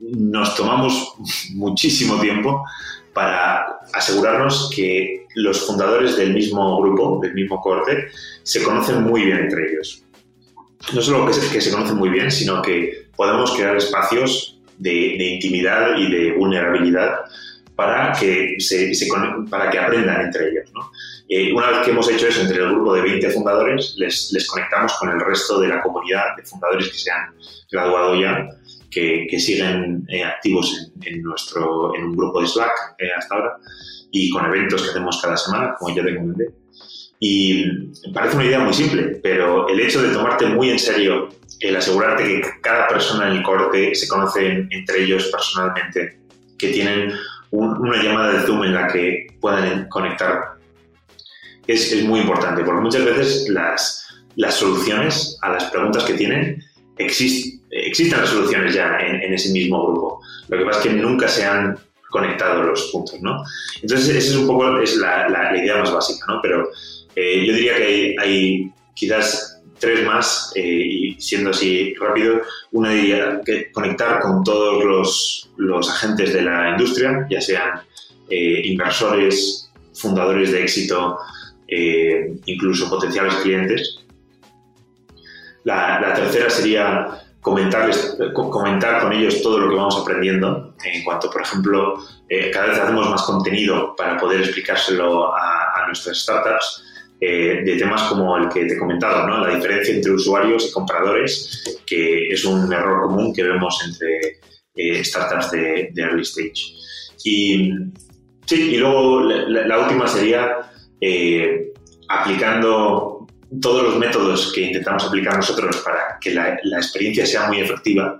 [0.00, 1.14] nos tomamos
[1.54, 2.64] muchísimo tiempo
[3.12, 8.08] para asegurarnos que los fundadores del mismo grupo, del mismo corte,
[8.42, 10.04] se conocen muy bien entre ellos.
[10.94, 15.98] No solo que se conocen muy bien, sino que podemos crear espacios de, de intimidad
[15.98, 17.16] y de vulnerabilidad
[17.74, 19.08] para que, se, se,
[19.50, 20.70] para que aprendan entre ellos.
[20.72, 20.90] ¿no?
[21.28, 24.46] Eh, una vez que hemos hecho eso entre el grupo de 20 fundadores, les, les
[24.46, 27.34] conectamos con el resto de la comunidad de fundadores que se han
[27.70, 28.48] graduado ya,
[28.88, 33.34] que, que siguen eh, activos en, en, nuestro, en un grupo de Slack eh, hasta
[33.34, 33.56] ahora
[34.12, 36.50] y con eventos que hacemos cada semana, como ya te comenté.
[37.20, 37.64] Y
[38.14, 41.28] parece una idea muy simple, pero el hecho de tomarte muy en serio
[41.60, 46.18] el asegurarte que cada persona en el corte se conocen entre ellos personalmente,
[46.58, 47.12] que tienen
[47.50, 50.58] un, una llamada de Zoom en la que puedan conectar,
[51.66, 56.62] es, es muy importante, porque muchas veces las, las, soluciones a las preguntas que tienen
[56.96, 60.20] exist, existen las soluciones ya en, en, ese mismo grupo.
[60.48, 61.78] Lo que pasa es que nunca se han
[62.10, 63.42] conectado los puntos, ¿no?
[63.82, 66.40] Entonces, esa es un poco es la, la, la idea más básica, ¿no?
[66.40, 66.70] Pero
[67.14, 72.40] eh, yo diría que hay, hay quizás tres más, eh, y siendo así rápido,
[72.72, 73.40] una diría
[73.72, 77.80] conectar con todos los, los agentes de la industria, ya sean
[78.28, 81.18] eh, inversores, fundadores de éxito,
[81.66, 83.98] eh, incluso potenciales clientes.
[85.64, 91.42] La, tercera sería comentarles, comentar con ellos todo lo que vamos aprendiendo en cuanto, por
[91.42, 92.02] ejemplo,
[92.52, 96.87] cada vez hacemos más contenido para poder explicárselo a nuestras startups
[97.20, 99.46] eh, de temas como el que te he comentado, ¿no?
[99.46, 104.38] la diferencia entre usuarios y compradores, que es un error común que vemos entre
[104.74, 106.74] eh, startups de, de, early stage.
[107.24, 107.72] Y,
[108.46, 111.72] sí, y luego la, la última sería eh,
[112.08, 113.26] aplicando
[113.60, 118.18] todos los métodos que intentamos aplicar nosotros para que la, la, experiencia sea muy efectiva,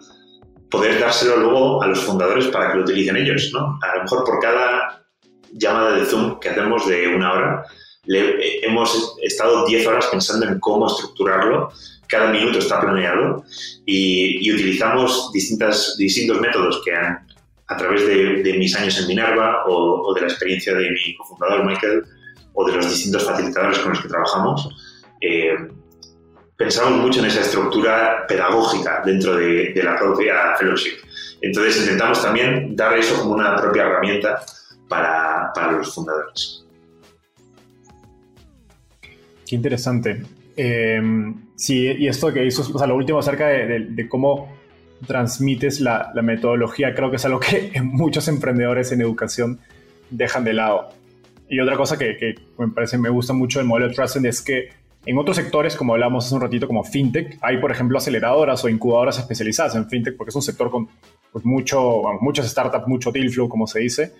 [0.71, 3.51] poder dárselo luego a los fundadores para que lo utilicen ellos.
[3.53, 3.79] ¿no?
[3.83, 5.05] A lo mejor por cada
[5.53, 7.65] llamada de Zoom que hacemos de una hora,
[8.09, 11.71] le, hemos estado 10 horas pensando en cómo estructurarlo,
[12.09, 13.45] cada minuto está planeado
[13.85, 17.27] y, y utilizamos distintas, distintos métodos que han,
[17.67, 21.15] a través de, de mis años en Minerva o, o, de la experiencia de mi
[21.17, 22.03] cofundador Michael
[22.55, 24.69] o de los distintos facilitadores con los que trabajamos,
[25.21, 25.55] eh,
[26.57, 30.97] pensamos mucho en esa estructura pedagógica dentro de, de la propia fellowship.
[31.43, 34.43] Entonces intentamos también dar eso como una propia herramienta
[34.89, 36.65] para, para los fundadores.
[39.49, 40.23] Qué interesante.
[40.57, 41.01] Eh,
[41.57, 44.55] sí, y esto que hizo, o sea, lo último acerca de, cómo
[45.07, 49.59] transmites la, metodología, creo que es algo que muchos emprendedores en educación
[50.11, 50.91] dejan de lado.
[51.49, 54.69] Y otra cosa que, me parece, me gusta mucho del modelo de Trusted es que
[55.07, 58.69] en otros sectores, como hablamos hace un ratito, como FinTech, hay, por ejemplo, aceleradoras o
[58.69, 60.91] incubadoras especializadas en FinTech, porque es un sector con
[61.33, 64.13] pues, mucho, muchas startups, mucho deal flow, como se dice.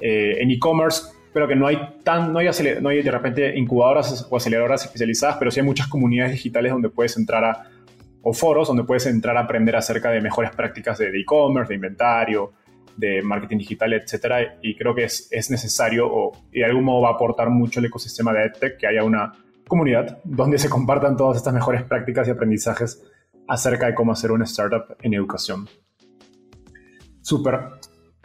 [0.00, 2.48] Eh, en e-commerce pero que no hay tan, no hay,
[2.80, 6.88] no hay de repente incubadoras o aceleradoras especializadas, pero sí hay muchas comunidades digitales donde
[6.88, 7.70] puedes entrar a,
[8.22, 12.52] o foros donde puedes entrar a aprender acerca de mejores prácticas de e-commerce, de, inventario,
[12.96, 14.58] de marketing digital, etcétera.
[14.62, 17.86] Y creo que es, es necesario o de algún modo va a aportar mucho el
[17.86, 19.32] ecosistema de EdTech que haya una
[19.68, 23.02] comunidad donde se compartan todas estas mejores prácticas y aprendizajes
[23.46, 25.68] acerca de cómo hacer una startup en educación.
[27.20, 27.60] Súper.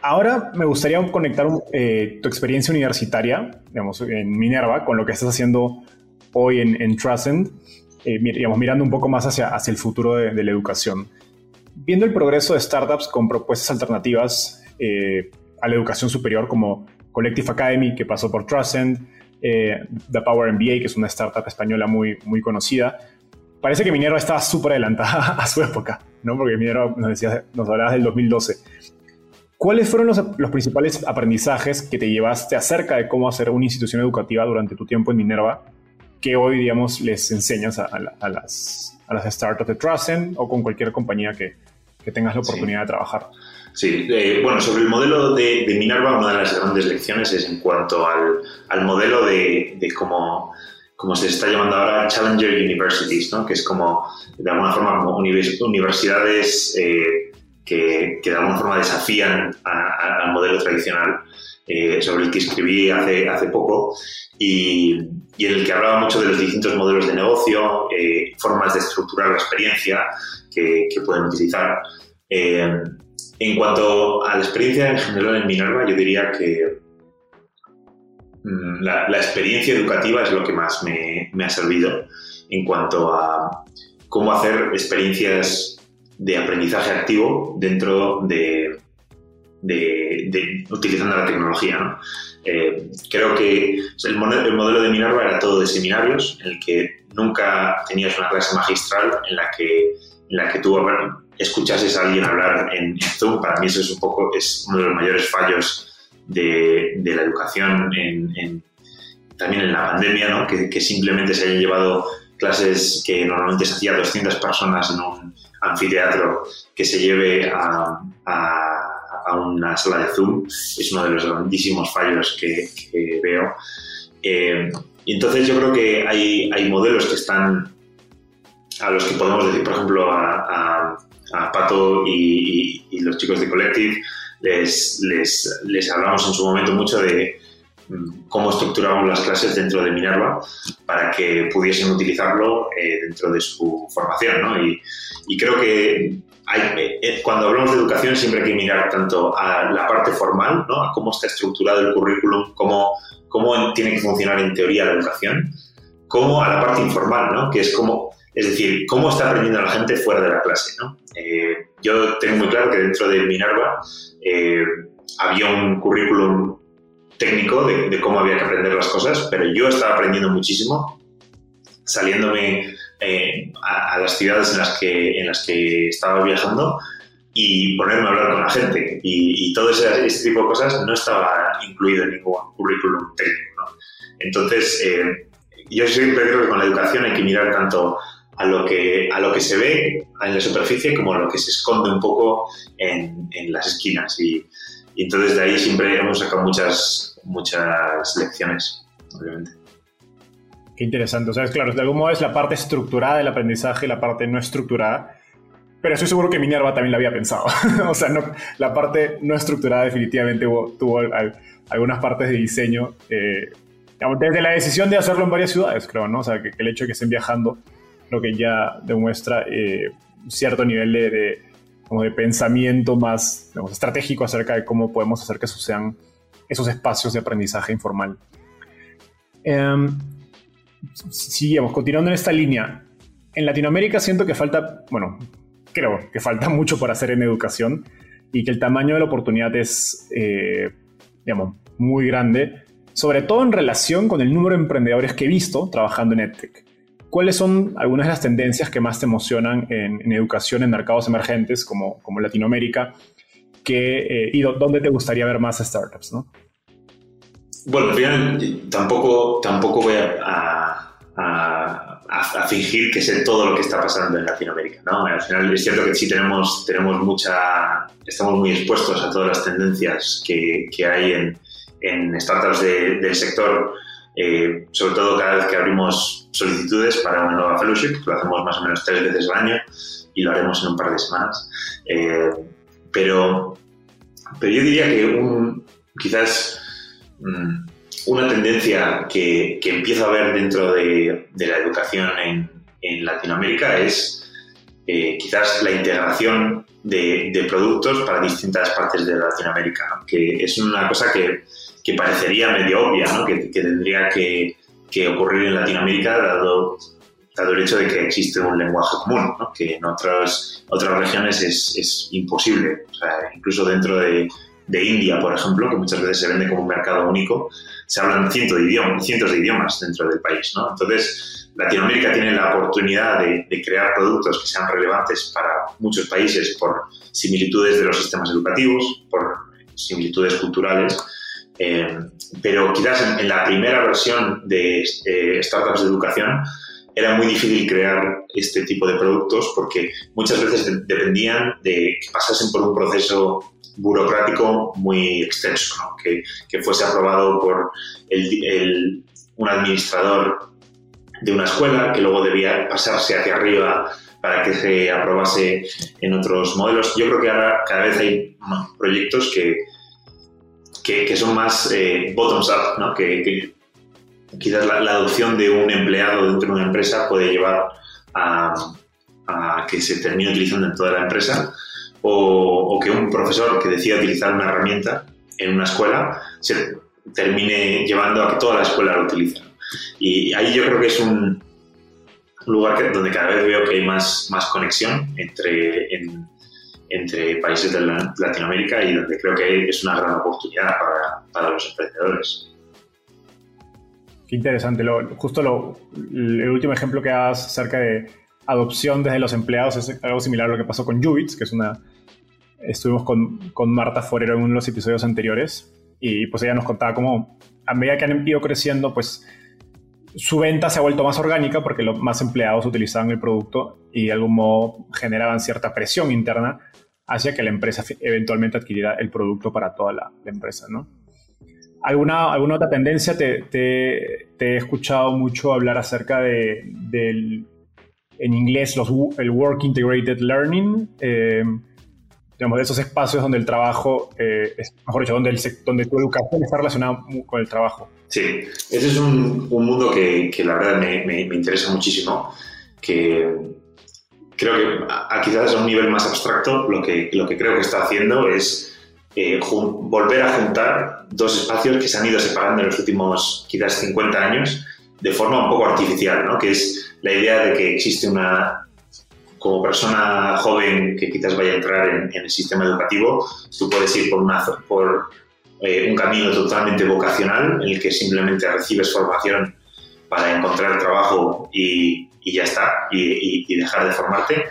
[0.06, 5.30] Ahora me gustaría conectar eh, tu experiencia universitaria, digamos, en Minerva, con lo que estás
[5.30, 5.82] haciendo
[6.34, 7.50] hoy en, en Truscend,
[8.04, 11.08] eh, digamos, mirando un poco más hacia, hacia el futuro de, la educación.
[11.74, 15.30] Viendo el progreso de startups con propuestas alternativas eh,
[15.62, 19.08] a la educación superior, como Collective Academy, que pasó por Truscend,
[19.40, 22.98] eh, The Power MBA, que es una startup española muy, muy conocida,
[23.62, 26.36] parece que Minerva estaba súper adelantada a su época, ¿no?
[26.36, 28.56] Porque Minerva nos, decía, nos hablabas del 2012.
[29.64, 34.02] ¿Cuáles fueron los, los, principales aprendizajes que te llevaste acerca de cómo hacer una institución
[34.02, 35.62] educativa durante tu tiempo en Minerva
[36.20, 40.50] que hoy, digamos, les enseñas a, a, a las, a las startups de Trusten o
[40.50, 41.54] con cualquier compañía que,
[42.04, 42.82] que tengas la oportunidad sí.
[42.82, 43.26] de trabajar?
[43.72, 47.48] Sí, eh, bueno, sobre el modelo de, de, Minerva, una de las grandes lecciones es
[47.48, 50.52] en cuanto al, al modelo de, de cómo,
[50.94, 53.46] como se está llamando ahora Challenger Universities, ¿no?
[53.46, 54.06] que es como,
[54.36, 57.32] de alguna forma, como univers universidades eh,
[57.64, 61.20] que, que, de alguna forma desafían al modelo tradicional
[61.66, 63.96] eh, sobre el que escribí hace, hace poco
[64.38, 64.98] y,
[65.36, 68.80] y, en el que hablaba mucho de los distintos modelos de negocio, eh, formas de
[68.80, 70.00] estructurar la experiencia
[70.54, 71.78] que, que pueden utilizar.
[72.28, 72.70] Eh,
[73.38, 76.78] en cuanto a la experiencia en general en Minerva, yo diría que
[78.42, 82.06] mmm, la, la, experiencia educativa es lo que más me, me ha servido
[82.50, 83.64] en cuanto a
[84.08, 85.73] cómo hacer experiencias
[86.18, 88.78] de aprendizaje activo dentro de,
[89.62, 91.78] de, utilizando la tecnología.
[91.78, 91.98] ¿no?
[92.44, 96.60] Eh, creo que el, modelo, el modelo de Minerva era todo de seminarios, en el
[96.60, 99.94] que nunca tenías una clase magistral en la que,
[100.28, 100.78] en la que tú
[101.38, 103.40] escuchases a alguien hablar en, Zoom.
[103.40, 105.90] Para mí eso es un poco es uno de los mayores fallos
[106.26, 107.90] de, la educación
[109.36, 110.46] también en la pandemia, ¿no?
[110.46, 112.06] que, que simplemente se hayan llevado
[112.38, 115.34] clases que normalmente se hacía 200 personas en un
[115.70, 116.44] anfiteatro
[116.74, 118.80] que se lleve a, a,
[119.36, 122.68] una sala de Zoom es uno de los grandísimos fallos que,
[123.22, 123.54] veo.
[124.22, 124.70] Eh,
[125.06, 127.74] y entonces yo creo que hay, hay modelos que están
[128.80, 130.96] a los que podemos decir, por ejemplo, a,
[131.32, 133.96] a Pato y, y, los chicos de Collective,
[134.40, 137.40] les, les, les hablamos en su momento mucho de,
[138.28, 140.40] cómo estructuramos las clases dentro de Minerva
[140.86, 144.42] para que pudiesen utilizarlo eh, dentro de su formación.
[144.42, 144.62] ¿no?
[144.62, 144.80] Y,
[145.28, 149.70] y, creo que hay, eh, cuando hablamos de educación siempre hay que mirar tanto a
[149.70, 150.82] la parte formal, ¿no?
[150.82, 152.92] a cómo está estructurado el currículum, cómo,
[153.28, 155.50] cómo tiene que funcionar en teoría la educación,
[156.08, 157.50] como a la parte informal, ¿no?
[157.50, 160.76] que es como, es decir, cómo está aprendiendo la gente fuera de la clase.
[160.80, 160.96] ¿no?
[161.16, 163.80] Eh, yo tengo muy claro que dentro de Minerva
[165.18, 166.53] había un currículum
[167.18, 171.00] técnico de, cómo había que aprender las cosas, pero yo estaba aprendiendo muchísimo
[171.84, 176.78] saliéndome eh, a, las ciudades en las, que, en las que estaba viajando
[177.34, 179.00] y ponerme a hablar con la gente.
[179.02, 179.88] Y, todo ese,
[180.22, 183.76] tipo de cosas no estaba incluido en ningún currículum técnico.
[184.20, 185.28] Entonces, eh,
[185.70, 187.98] yo siempre creo que con la educación hay que mirar tanto
[188.36, 191.38] a lo que, a lo que se ve en la superficie como a lo que
[191.38, 192.48] se esconde un poco
[192.78, 194.18] en, en las esquinas.
[194.18, 194.44] Y,
[194.94, 198.86] y entonces de ahí siempre hemos sacado muchas, muchas lecciones,
[199.20, 199.52] obviamente.
[200.76, 201.30] Qué interesante.
[201.30, 204.00] O sea, es claro, de algún modo es la parte estructurada del aprendizaje y la
[204.00, 205.20] parte no estructurada.
[205.80, 207.44] Pero estoy seguro que Minerva también la había pensado.
[207.88, 208.24] o sea, no,
[208.58, 210.46] la parte no estructurada definitivamente
[210.78, 211.00] tuvo,
[211.68, 212.94] algunas partes de diseño.
[213.08, 213.50] Eh,
[214.18, 216.20] desde la decisión de hacerlo en varias ciudades, creo, ¿no?
[216.20, 217.58] O sea, que, el hecho de que estén viajando,
[218.10, 219.90] lo que ya demuestra eh,
[220.28, 221.53] cierto nivel de
[221.88, 225.96] como de pensamiento más estratégico acerca de cómo podemos hacer que sucedan
[226.48, 228.18] esos espacios de aprendizaje informal.
[229.42, 229.88] Eh,
[231.10, 232.84] sigamos, continuando en esta línea.
[233.34, 235.18] En Latinoamérica siento que falta, bueno,
[235.72, 237.84] creo que falta mucho por hacer en educación
[238.32, 240.70] y que el tamaño de la oportunidad es, eh,
[241.24, 242.62] digamos, muy grande,
[242.92, 246.63] sobre todo en relación con el número de emprendedores que he visto trabajando en EdTech.
[247.14, 251.64] ¿Cuáles son algunas de las tendencias que más te emocionan en, educación en mercados emergentes
[251.64, 252.92] como, como Latinoamérica?
[253.62, 256.12] Que, eh, ¿Y dónde te gustaría ver más startups?
[256.12, 256.26] ¿no?
[257.66, 263.80] Bueno, final tampoco, tampoco voy a, a, a, fingir que sé todo lo que está
[263.80, 264.82] pasando en Latinoamérica.
[264.84, 265.06] ¿no?
[265.06, 269.44] Al final es cierto que sí tenemos, tenemos mucha, estamos muy expuestos a todas las
[269.44, 271.38] tendencias que, que hay en,
[271.80, 273.83] en startups del sector
[274.16, 278.58] eh, sobre todo cada vez que abrimos solicitudes para una nueva fellowship, lo hacemos más
[278.58, 279.60] o menos tres veces al año
[280.14, 281.50] y lo haremos en un par de semanas.
[281.86, 282.30] Eh,
[282.92, 283.58] pero,
[284.38, 285.54] pero yo diría que
[285.98, 286.60] quizás
[287.20, 287.66] mm,
[288.06, 292.50] una tendencia que, que, empiezo a ver dentro de, la educación en,
[292.82, 294.30] en, Latinoamérica es
[294.86, 301.10] eh, quizás la integración de, productos para distintas partes de Latinoamérica, que es una cosa
[301.12, 301.44] que
[301.84, 303.26] que parecería medio obvia, ¿no?
[303.26, 304.56] que, tendría que,
[304.90, 306.78] que, ocurrir en Latinoamérica, dado,
[307.36, 309.52] dado el hecho de que existe un lenguaje común, ¿no?
[309.52, 312.86] que en otras, otras regiones es, es imposible.
[312.90, 314.26] O sea, incluso dentro de,
[314.66, 317.50] de, India, por ejemplo, que muchas veces se vende como un mercado único,
[317.86, 320.54] se hablan cientos de idiomas, cientos de idiomas dentro del país.
[320.56, 320.70] ¿no?
[320.70, 326.56] Entonces, Latinoamérica tiene la oportunidad de, de, crear productos que sean relevantes para muchos países
[326.58, 329.36] por similitudes de los sistemas educativos, por
[329.74, 330.96] similitudes culturales
[331.58, 331.98] eh,
[332.42, 336.42] pero quizás en, la primera versión de eh, startups de educación
[336.96, 342.50] era muy difícil crear este tipo de productos porque muchas veces dependían de que pasasen
[342.52, 343.40] por un proceso
[343.76, 347.70] burocrático muy extenso, que, que, fuese aprobado por
[348.10, 349.02] el,
[349.36, 350.50] un administrador
[351.22, 353.90] de una escuela que luego debía pasarse hacia arriba
[354.20, 355.66] para que se aprobase
[356.00, 356.94] en otros modelos.
[356.96, 358.36] Yo creo que ahora cada vez hay
[358.78, 359.56] proyectos que,
[360.84, 362.94] que, son más eh, bottoms up, ¿no?
[362.94, 363.54] que,
[364.38, 367.68] quizás la, adopción de un empleado dentro de una empresa puede llevar
[368.14, 368.54] a,
[369.66, 371.52] que se termine utilizando en toda la empresa
[372.02, 375.06] o, que un profesor que decida utilizar una herramienta
[375.38, 376.76] en una escuela se
[377.14, 379.40] termine llevando a que toda la escuela lo utilice.
[379.98, 381.42] Y ahí yo creo que es un,
[382.46, 385.88] lugar donde cada vez veo que hay más, más conexión entre,
[386.90, 391.68] entre países de Latinoamérica y donde creo que es una gran oportunidad para, para los
[391.70, 392.54] emprendedores.
[394.28, 394.82] Qué interesante.
[394.82, 398.10] Lo, justo lo, el último ejemplo que das acerca de
[398.46, 401.52] adopción desde los empleados es algo similar a lo que pasó con Jubits, que es
[401.52, 401.80] una...
[402.60, 405.70] Estuvimos con, con Marta Forero en uno de los episodios anteriores
[406.00, 409.26] y pues ella nos contaba cómo a medida que han ido creciendo, pues
[410.14, 414.06] su venta se ha vuelto más orgánica porque los más empleados utilizaban el producto y
[414.06, 416.60] de algún modo generaban cierta presión interna
[417.06, 420.86] hacia que la empresa eventualmente adquiriera el producto para toda la, empresa, ¿no?
[421.82, 423.16] ¿Alguna, ¿Alguna otra tendencia?
[423.16, 427.46] Te, te, he escuchado mucho hablar acerca de, del,
[428.18, 428.88] en inglés, los,
[429.18, 431.44] el Work Integrated Learning, eh,
[432.38, 435.98] digamos, de esos espacios donde el trabajo, eh, es, mejor dicho, donde, el, donde tu
[435.98, 437.90] educación está relacionada con el trabajo.
[438.08, 438.22] Sí,
[438.70, 442.32] ese es un, un mundo que, que, la verdad me, me, me, interesa muchísimo,
[442.80, 443.28] que
[444.36, 447.60] creo que a, quizás a un nivel más abstracto lo que, lo que creo que
[447.60, 448.76] está haciendo es
[449.16, 453.74] eh, volver a juntar dos espacios que se han ido separando en los últimos quizás
[453.74, 454.64] 50 años
[455.00, 456.38] de forma un poco artificial, ¿no?
[456.38, 458.66] que es la idea de que existe una,
[459.38, 463.28] como persona joven que quizás vaya a entrar en, en el sistema educativo,
[463.58, 465.10] tú puedes ir por, una, por
[465.60, 469.54] eh, un camino totalmente vocacional en el que simplemente recibes formación
[470.14, 474.44] para encontrar trabajo y, y ya está, y, y, dejar de formarte,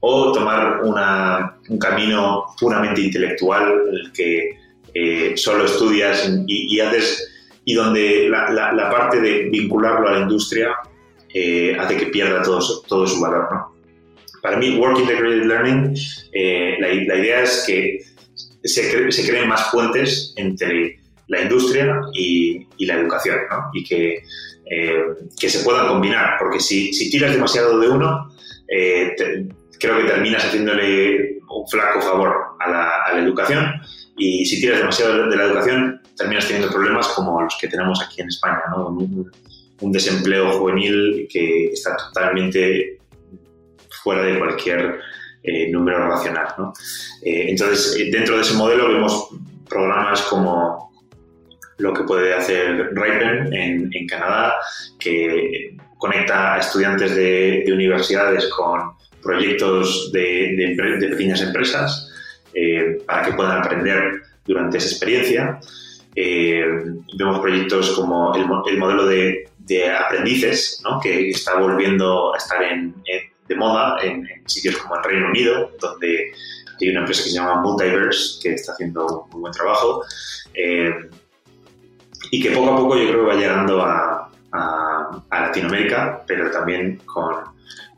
[0.00, 4.50] o tomar una, un camino puramente intelectual en el que
[4.94, 7.28] eh, solo estudias y, y, haces
[7.64, 10.74] y donde la, la, la, parte de vincularlo a la industria
[11.32, 13.46] eh, hace que pierda todo, todo su valor.
[13.52, 13.74] ¿no?
[14.42, 15.94] Para mí, Work Integrated Learning,
[16.32, 17.98] eh, la, la, idea es que
[18.64, 20.98] se, cre se, creen más puentes entre
[21.28, 23.70] la industria y, y la educación, ¿no?
[23.74, 24.22] y que
[24.72, 25.02] eh,
[25.36, 28.32] que se puedan combinar, porque si, tiras demasiado de uno,
[28.68, 29.16] eh,
[29.80, 33.66] creo que terminas haciéndole un flaco favor a la, educación
[34.16, 38.20] y si tiras demasiado de la educación, terminas teniendo problemas como los que tenemos aquí
[38.20, 43.00] en España, un, desempleo juvenil que está totalmente
[44.04, 45.00] fuera de cualquier
[45.42, 46.46] eh, número racional.
[47.22, 49.30] entonces, dentro de ese modelo vemos
[49.68, 50.89] programas como
[51.80, 54.54] lo que puede hacer Ripen en, en Canadá,
[54.98, 60.74] que conecta a estudiantes de, de universidades con proyectos de,
[61.10, 62.10] pequeñas empresas
[62.54, 65.60] eh, para que puedan aprender durante esa experiencia.
[66.14, 66.64] Eh,
[67.16, 69.46] vemos proyectos como el, el modelo de,
[70.04, 70.98] aprendices, ¿no?
[70.98, 76.32] que está volviendo a estar de moda en, en, sitios como el Reino Unido, donde
[76.80, 80.04] hay una empresa que se llama Multiverse, que está haciendo un muy buen trabajo.
[80.54, 80.92] Eh,
[82.30, 84.16] y que poco a poco yo creo que va llegando a,
[85.30, 87.34] Latinoamérica, pero también con,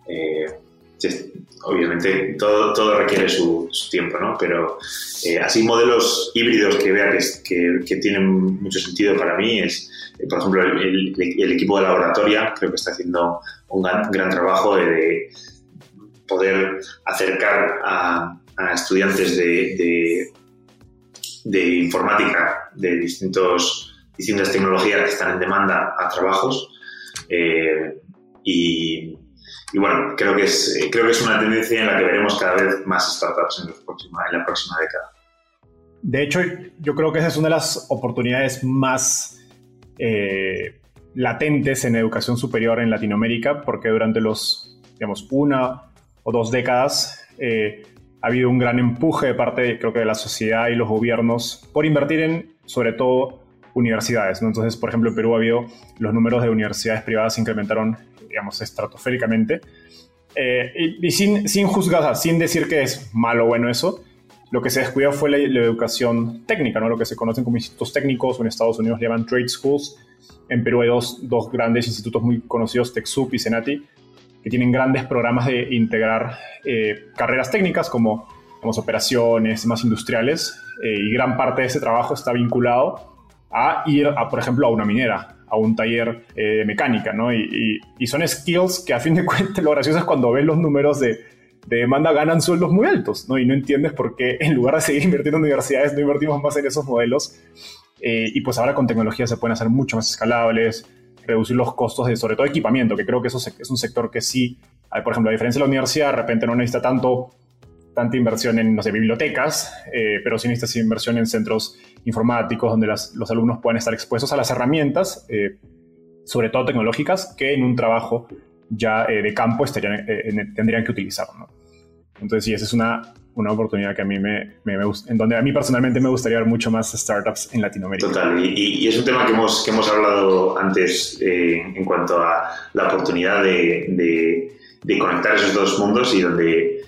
[0.09, 0.47] eh,
[1.65, 4.37] obviamente, todo, todo requiere su, tiempo, ¿no?
[4.39, 4.79] Pero
[5.25, 7.11] eh, así modelos híbridos que vea
[7.45, 12.55] que, que, tienen mucho sentido para mí es, eh, por ejemplo, el, equipo de laboratoria
[12.59, 15.31] creo que está haciendo un gran, trabajo de, de,
[16.27, 18.39] poder acercar a,
[18.75, 20.31] estudiantes de,
[21.45, 26.69] de informática de distintos distintas tecnologías que están en demanda a trabajos.
[27.29, 28.01] Eh,
[28.45, 29.19] y,
[29.73, 32.55] y, bueno, creo que, es, creo que es una tendencia en la que veremos cada
[32.57, 35.13] vez más startups en, próxima, en la próxima década.
[36.03, 36.41] De hecho,
[36.81, 39.41] yo creo que esa es una de las oportunidades más
[39.99, 40.81] eh,
[41.15, 45.83] latentes en educación superior en Latinoamérica, porque durante los, digamos, una
[46.25, 47.83] o dos décadas eh,
[48.21, 51.69] ha habido un gran empuje de parte, creo que, de la sociedad y los gobiernos
[51.73, 53.42] por invertir en, sobre todo,
[53.75, 54.43] universidades.
[54.43, 55.67] Entonces, por ejemplo, en Perú ha habido
[55.99, 57.97] los números de universidades privadas se incrementaron,
[58.29, 59.61] digamos, estratosféricamente.
[60.35, 64.03] Eh, y, sin, sin juzgar, sin decir que es malo o bueno eso,
[64.51, 66.89] lo que se descuidó fue la, educación técnica, ¿no?
[66.89, 69.97] lo que se conocen como institutos técnicos, en Estados Unidos le llaman trade schools.
[70.49, 73.83] En Perú hay dos, dos grandes institutos muy conocidos, TechSoup y Senati,
[74.43, 78.29] que tienen grandes programas de integrar eh, carreras técnicas como,
[78.61, 83.12] como operaciones más industriales, eh, y gran parte de ese trabajo está vinculado
[83.53, 87.33] a ir, a, por ejemplo, a una minera, a un taller eh, mecánica, ¿no?
[87.33, 91.01] Y, son skills que a fin de cuentas lo gracioso es cuando ves los números
[91.01, 91.21] de,
[91.67, 93.39] de, demanda ganan sueldos muy altos, ¿no?
[93.39, 96.57] Y no entiendes por qué en lugar de seguir invirtiendo en universidades no invertimos más
[96.57, 97.39] en esos modelos.
[98.01, 100.91] Eh, y pues ahora con tecnología se pueden hacer mucho más escalables,
[101.25, 104.21] reducir los costos de sobre todo equipamiento, que creo que eso es un sector que
[104.21, 104.59] sí,
[105.05, 107.31] por ejemplo, a diferencia de la universidad, de repente no necesita tanto
[107.95, 112.87] tanta inversión en, no sé, bibliotecas, eh, pero sí necesitas inversión en centros informáticos donde
[112.87, 115.57] los alumnos puedan estar expuestos a las herramientas, eh,
[116.25, 118.29] sobre todo tecnológicas, que en un trabajo
[118.71, 120.07] ya de campo estarían,
[120.55, 121.35] tendrían que utilizarlo.
[121.41, 121.49] ¿no?
[122.23, 123.03] Entonces, sí, esa es una,
[123.35, 126.39] una oportunidad que a mí me, me, gusta, en donde a mí personalmente me gustaría
[126.39, 128.09] ver mucho más startups en Latinoamérica.
[128.09, 132.51] Total, y, es un tema que hemos, que hemos hablado antes eh, en cuanto a
[132.75, 133.87] la oportunidad de,
[134.85, 136.83] de, conectar esos dos mundos y donde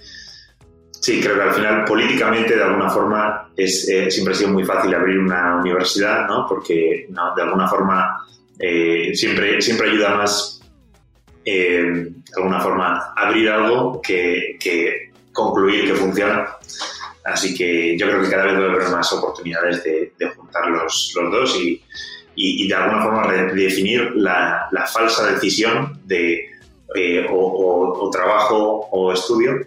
[1.04, 4.64] sí, creo que al final políticamente de alguna forma es, eh, siempre ha sido muy
[4.64, 6.46] fácil abrir una universidad, ¿no?
[6.48, 8.26] Porque de alguna forma
[8.58, 10.60] eh, siempre, siempre ayuda más
[11.44, 16.48] de alguna forma abrir algo que, que concluir que funciona.
[17.22, 21.30] Así que yo creo que cada vez debe haber más oportunidades de, juntar los, los
[21.30, 21.82] dos y,
[22.34, 26.48] y, de alguna forma redefinir la, la falsa decisión de
[26.94, 29.66] eh, o, trabajo o estudio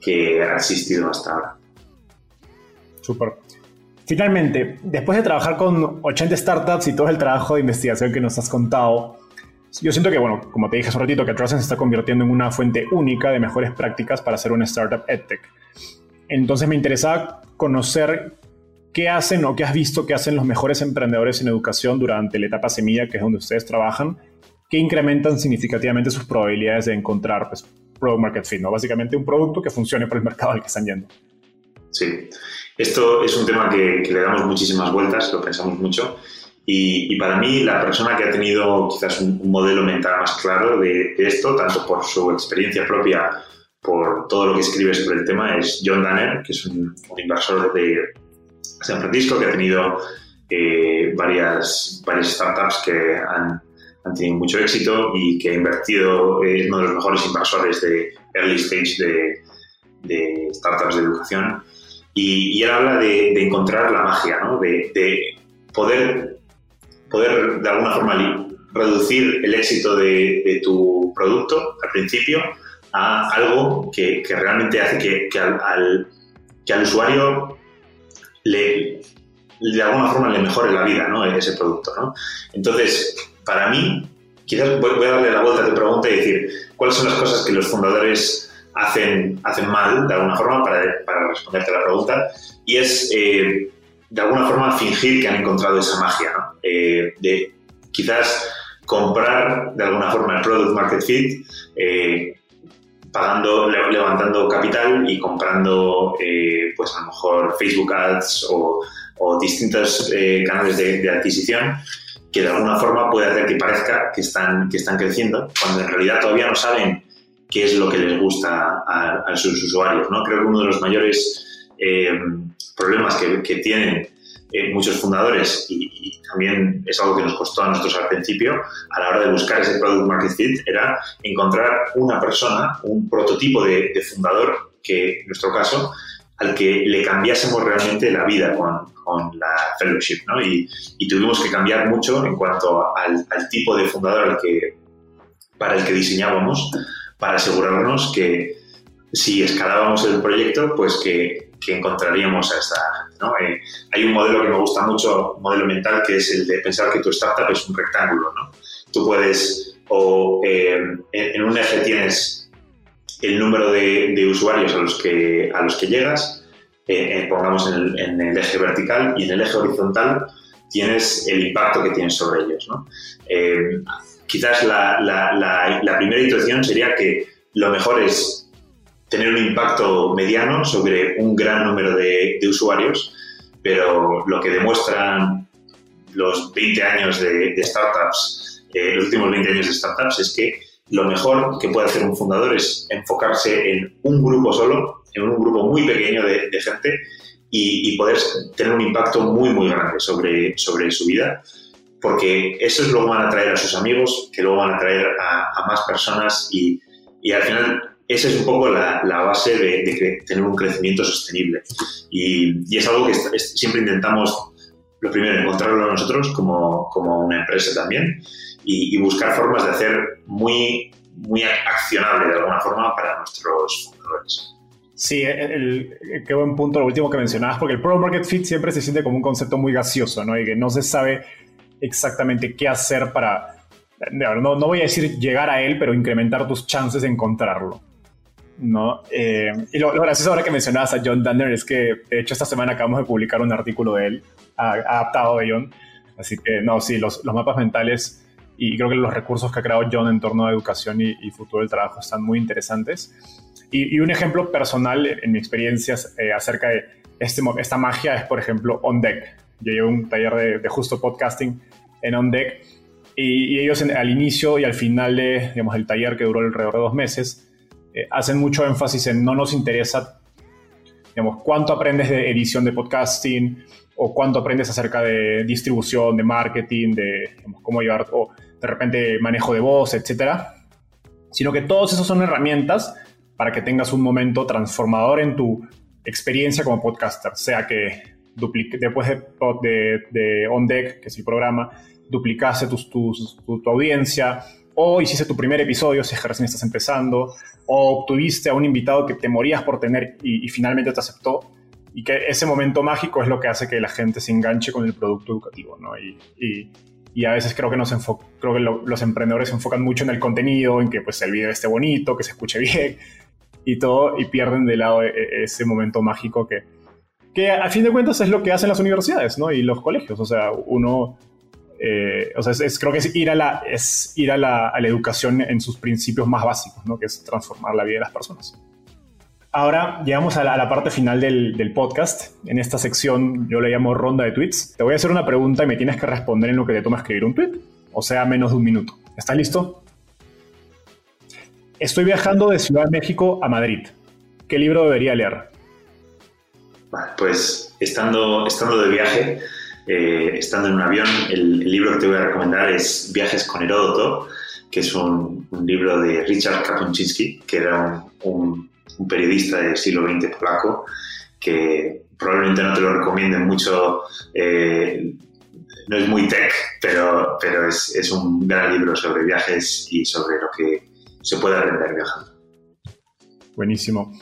[0.00, 1.56] que ha existido hasta ahora.
[3.00, 3.34] Súper.
[4.06, 8.38] Finalmente, después de trabajar con 80 startups y todo el trabajo de investigación que nos
[8.38, 9.18] has contado,
[9.82, 12.24] yo siento que, bueno, como te dije hace un ratito, que Trussen se está convirtiendo
[12.24, 15.40] en una fuente única de mejores prácticas para hacer una startup EdTech.
[16.28, 18.36] Entonces me interesa conocer
[18.92, 22.46] qué hacen o qué has visto que hacen los mejores emprendedores en educación durante la
[22.46, 24.16] etapa semilla, que es donde ustedes trabajan,
[24.70, 27.66] que incrementan significativamente sus probabilidades de encontrar pues,
[27.98, 28.70] product market fit, ¿no?
[28.70, 31.08] Básicamente un producto que funcione por el mercado al que están yendo.
[31.90, 32.28] Sí,
[32.76, 36.18] esto es un tema que, que le damos muchísimas vueltas, lo pensamos mucho
[36.68, 41.14] y, para mí, la persona que ha tenido quizás un, modelo mental más claro de,
[41.16, 43.30] esto, tanto por su experiencia propia,
[43.80, 47.72] por todo lo que escribe sobre el tema, es John Danner, que es un, inversor
[47.72, 48.08] de
[48.60, 49.98] San Francisco que ha tenido
[50.50, 53.62] eh, varias, varias startups que han,
[54.06, 58.14] han, tenido mucho éxito y que ha invertido, es uno de los mejores inversores de
[58.34, 58.96] early stage
[60.04, 61.62] de, startups de educación.
[62.14, 64.58] Y, él habla de, encontrar la magia, ¿no?
[64.60, 65.20] de, de
[65.74, 66.36] poder
[67.10, 72.42] poder de alguna forma reducir el éxito de, tu producto al principio
[72.92, 76.06] a algo que, realmente hace que, al,
[76.64, 77.58] que, al, usuario
[78.44, 79.00] le,
[79.60, 81.24] de alguna forma le mejore la vida, ¿no?
[81.24, 82.14] Ese producto, ¿no?
[82.52, 84.06] Entonces, para mí,
[84.44, 87.46] quizás voy a darle la vuelta a tu pregunta y decir, ¿cuáles son las cosas
[87.46, 92.28] que los fundadores hacen, hacen mal, de alguna forma, para, responderte a la pregunta?
[92.66, 93.70] Y es eh,
[94.10, 96.32] de alguna forma fingir que han encontrado esa magia.
[96.62, 97.54] Eh, de
[97.92, 98.52] quizás
[98.84, 102.34] comprar de alguna forma el product market fit, eh,
[103.12, 106.16] pagando, levantando capital y comprando,
[106.76, 108.82] pues a lo mejor Facebook Ads o,
[109.40, 110.12] distintos
[110.46, 111.74] canales de, adquisición
[112.36, 115.88] que de alguna forma puede hacer que parezca que están, que están creciendo, cuando en
[115.88, 117.02] realidad todavía no saben
[117.48, 120.10] qué es lo que les gusta a, sus usuarios.
[120.10, 120.22] ¿no?
[120.22, 121.70] Creo que uno de los mayores
[122.76, 124.06] problemas que, tienen
[124.52, 128.60] eh, muchos fundadores y, también es algo que nos costó a nosotros al principio
[128.90, 133.64] a la hora de buscar ese product market fit era encontrar una persona, un prototipo
[133.64, 135.92] de, fundador que en nuestro caso
[136.38, 138.94] al que le cambiásemos realmente la vida con,
[139.38, 140.40] la fellowship ¿no?
[140.42, 140.68] y,
[141.08, 144.76] tuvimos que cambiar mucho en cuanto al, tipo de fundador al que,
[145.56, 146.70] para el que diseñábamos
[147.16, 148.56] para asegurarnos que
[149.12, 153.32] si escalábamos el proyecto pues que encontraríamos a esta ¿no?
[153.40, 153.60] Eh,
[153.92, 156.92] hay un modelo que me gusta mucho, un modelo mental, que es el de pensar
[156.92, 158.32] que tu startup es un rectángulo.
[158.32, 158.50] ¿no?
[158.92, 162.45] Tú puedes, o eh, en, un eje tienes
[163.22, 166.44] el número de, usuarios a los que, a los que llegas,
[166.88, 170.26] eh, pongamos en el, eje vertical, y en el eje horizontal
[170.70, 172.68] tienes el impacto que tienes sobre ellos.
[172.68, 172.86] ¿no?
[174.26, 178.50] quizás la, primera intuición sería que lo mejor es
[179.08, 183.14] tener un impacto mediano sobre un gran número de, usuarios,
[183.62, 185.48] pero lo que demuestran
[186.14, 190.60] los 20 años de, startups, eh, los últimos 20 años de startups, es que
[190.90, 195.38] lo mejor que puede hacer un fundador es enfocarse en un grupo solo, en un
[195.38, 197.00] grupo muy pequeño de, gente
[197.50, 198.18] y, poder
[198.56, 201.42] tener un impacto muy, muy grande sobre, sobre su vida,
[202.00, 204.78] porque eso es lo que van a traer a sus amigos, que luego van a
[204.78, 206.80] traer a, más personas y,
[207.22, 211.62] y al final esa es un poco la, base de, tener un crecimiento sostenible.
[212.10, 214.52] Y, es algo que siempre intentamos,
[215.00, 218.22] lo primero, encontrarlo nosotros como, una empresa también
[218.68, 224.52] y, buscar formas de hacer muy, muy accionable de alguna forma para nuestros fundadores.
[224.94, 228.72] Sí, el, qué buen punto lo último que mencionabas, porque el Pro Market Fit siempre
[228.72, 230.38] se siente como un concepto muy gaseoso, ¿no?
[230.38, 231.24] Y que no se sabe
[231.80, 233.66] exactamente qué hacer para,
[234.10, 237.80] no, no voy a decir llegar a él, pero incrementar tus chances de encontrarlo.
[238.58, 239.02] ¿no?
[239.10, 242.46] Eh, y lo, gracioso ahora que mencionabas a John Danner es que, de hecho, esta
[242.46, 244.22] semana acabamos de publicar un artículo de él,
[244.56, 245.74] adaptado de John.
[246.18, 248.25] Así que, no, sí, los, los mapas mentales
[248.58, 251.60] y creo que los recursos que ha creado John en torno a educación y, futuro
[251.60, 253.14] del trabajo están muy interesantes.
[253.70, 256.84] Y, un ejemplo personal en mi experiencia eh, acerca de
[257.18, 259.36] este, esta magia es, por ejemplo, On Deck.
[259.60, 261.60] Yo llevo un taller de, justo podcasting
[262.02, 262.64] en On Deck
[263.14, 266.80] y, ellos al inicio y al final de, digamos, el taller que duró alrededor de
[266.80, 267.50] dos meses,
[267.94, 270.20] eh, hacen mucho énfasis en no nos interesa,
[271.08, 273.64] digamos, cuánto aprendes de edición de podcasting
[273.96, 278.30] o cuánto aprendes acerca de distribución, de marketing, de cómo llevar, o
[278.60, 280.54] de repente manejo de voz, etcétera,
[281.32, 282.94] sino que todos esos son herramientas
[283.36, 285.66] para que tengas un momento transformador en tu
[286.04, 288.16] experiencia como podcaster, sea que
[288.78, 289.08] después
[289.62, 291.70] de, de, On Deck, que es el programa,
[292.08, 292.76] duplicase tu,
[293.44, 294.44] tu, audiencia,
[294.74, 297.34] o hiciste tu primer episodio si es que recién estás empezando,
[297.66, 301.52] o obtuviste a un invitado que te morías por tener y, finalmente te aceptó,
[301.94, 304.84] y que ese momento mágico es lo que hace que la gente se enganche con
[304.84, 305.98] el producto educativo, ¿no?
[305.98, 306.70] Y, y,
[307.16, 311.00] y a veces creo que, los emprendedores se enfocan mucho en el contenido, en que
[311.00, 312.98] pues, el video esté bonito, que se escuche bien,
[313.64, 316.64] y todo, y pierden de lado e, e, ese momento mágico que,
[317.34, 319.50] que a fin de cuentas es lo que hacen las universidades, ¿no?
[319.50, 321.16] Y los colegios, o sea, uno,
[321.80, 324.78] eh, o sea, es, creo que es ir, a la, es ir a la, a
[324.78, 326.98] la, educación en sus principios más básicos, ¿no?
[326.98, 328.60] Que es transformar la vida de las personas.
[329.58, 332.34] Ahora llegamos a la, parte final del, podcast.
[332.46, 334.74] En esta sección yo le llamo ronda de tweets.
[334.76, 336.82] Te voy a hacer una pregunta y me tienes que responder en lo que te
[336.82, 337.52] toma escribir un tweet,
[337.90, 338.98] o sea, menos de un minuto.
[339.16, 339.82] ¿Estás listo?
[341.78, 343.86] Estoy viajando de Ciudad de México a Madrid.
[344.46, 345.48] ¿Qué libro debería leer?
[347.16, 349.40] Pues estando, estando de viaje,
[349.86, 353.62] eh, estando en un avión, el, libro que te voy a recomendar es Viajes con
[353.62, 354.28] Heródoto,
[354.70, 358.68] que es un, libro de Richard Kapuscinski, que era un,
[359.08, 360.86] periodista del siglo XX polaco,
[361.40, 364.02] que probablemente no te lo recomienden mucho,
[364.34, 365.14] eh,
[365.88, 370.36] no es muy tech, pero, pero es, es un gran libro sobre viajes y sobre
[370.36, 370.88] lo que
[371.22, 372.32] se puede aprender viajando.
[373.54, 374.12] Buenísimo.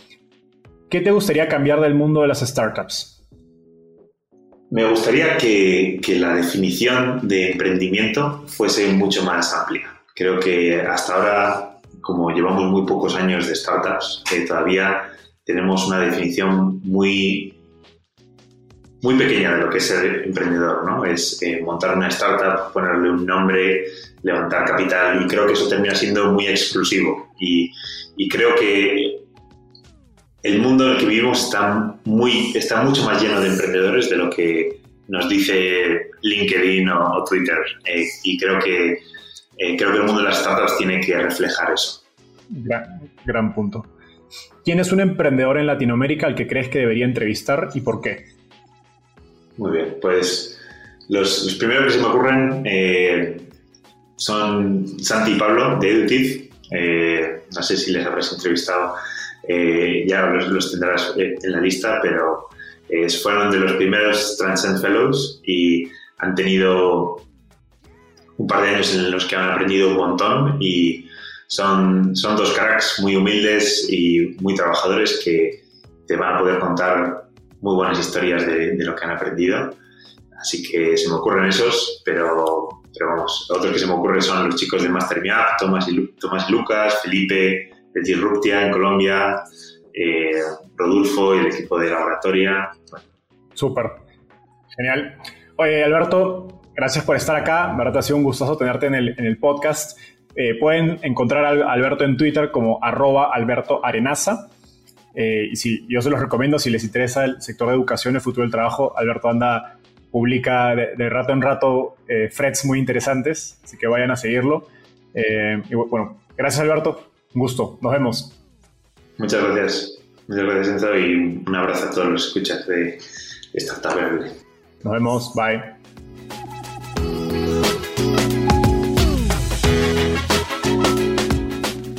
[0.90, 3.14] ¿Qué te gustaría cambiar del mundo de las startups?
[4.70, 10.00] Me gustaría que, la definición de emprendimiento fuese mucho más amplia.
[10.14, 11.73] Creo que hasta ahora,
[12.04, 15.10] como llevamos muy pocos años de startups, eh, todavía
[15.44, 17.54] tenemos una definición muy,
[19.02, 21.04] muy pequeña de lo que es ser emprendedor, ¿no?
[21.04, 23.86] Es eh, montar una startup, ponerle un nombre,
[24.22, 27.72] levantar capital y creo que eso termina siendo muy exclusivo y,
[28.28, 29.20] creo que
[30.42, 34.16] el mundo en el que vivimos está, muy, está mucho más lleno de emprendedores de
[34.16, 38.98] lo que nos dice LinkedIn o, Twitter eh, y creo que,
[39.56, 42.02] eh, creo que el mundo de las startups tiene que reflejar eso.
[42.48, 43.86] Gran, gran punto.
[44.64, 48.26] ¿Quién es un emprendedor en Latinoamérica al que crees que debería entrevistar y por qué?
[49.56, 50.58] Muy bien, pues
[51.08, 53.36] los, primeros que se me ocurren eh,
[54.16, 56.50] son Santi y Pablo de Edutiv.
[56.70, 58.94] Eh, no sé si les habrás entrevistado,
[59.46, 62.48] eh, ya los, tendrás eh, en la lista, pero
[63.22, 65.88] fueron de los primeros Transcend Fellows y
[66.18, 67.16] han tenido
[68.36, 71.08] un par de años en los que han aprendido un montón y
[71.46, 75.62] son, son dos cracks muy humildes y muy trabajadores que
[76.06, 77.28] te van a poder contar
[77.60, 79.74] muy buenas historias de, de lo que han aprendido.
[80.40, 84.46] Así que se me ocurren esos, pero pero vamos, otros que se me ocurren son
[84.46, 85.22] los chicos de Master
[85.58, 89.42] Tomás y, Tomás Lucas, Felipe de Disruptia en Colombia,
[89.92, 90.40] eh,
[90.76, 92.70] Rodolfo y el equipo de laboratoria.
[93.52, 93.90] Súper,
[94.76, 95.16] genial.
[95.56, 97.74] Oye, Alberto, gracias por estar acá.
[97.76, 99.98] verdad, ha sido un gustoso tenerte en el, en el podcast.
[100.36, 104.48] Eh, pueden encontrar a Alberto en Twitter como arroba Alberto Arenaza.
[105.14, 108.20] Eh, y si, yo se los recomiendo, si les interesa el sector de educación, el
[108.20, 109.78] futuro del trabajo, Alberto anda
[110.10, 114.68] publica de, rato en rato eh, threads muy interesantes, así que vayan a seguirlo.
[115.12, 118.40] Eh, y bueno, gracias Alberto, un gusto, nos vemos.
[119.18, 119.98] Muchas gracias,
[120.28, 122.98] muchas gracias Enzo y un abrazo a todos los escuchas de
[123.54, 124.32] Startup Verde.
[124.84, 125.73] Nos vemos, bye.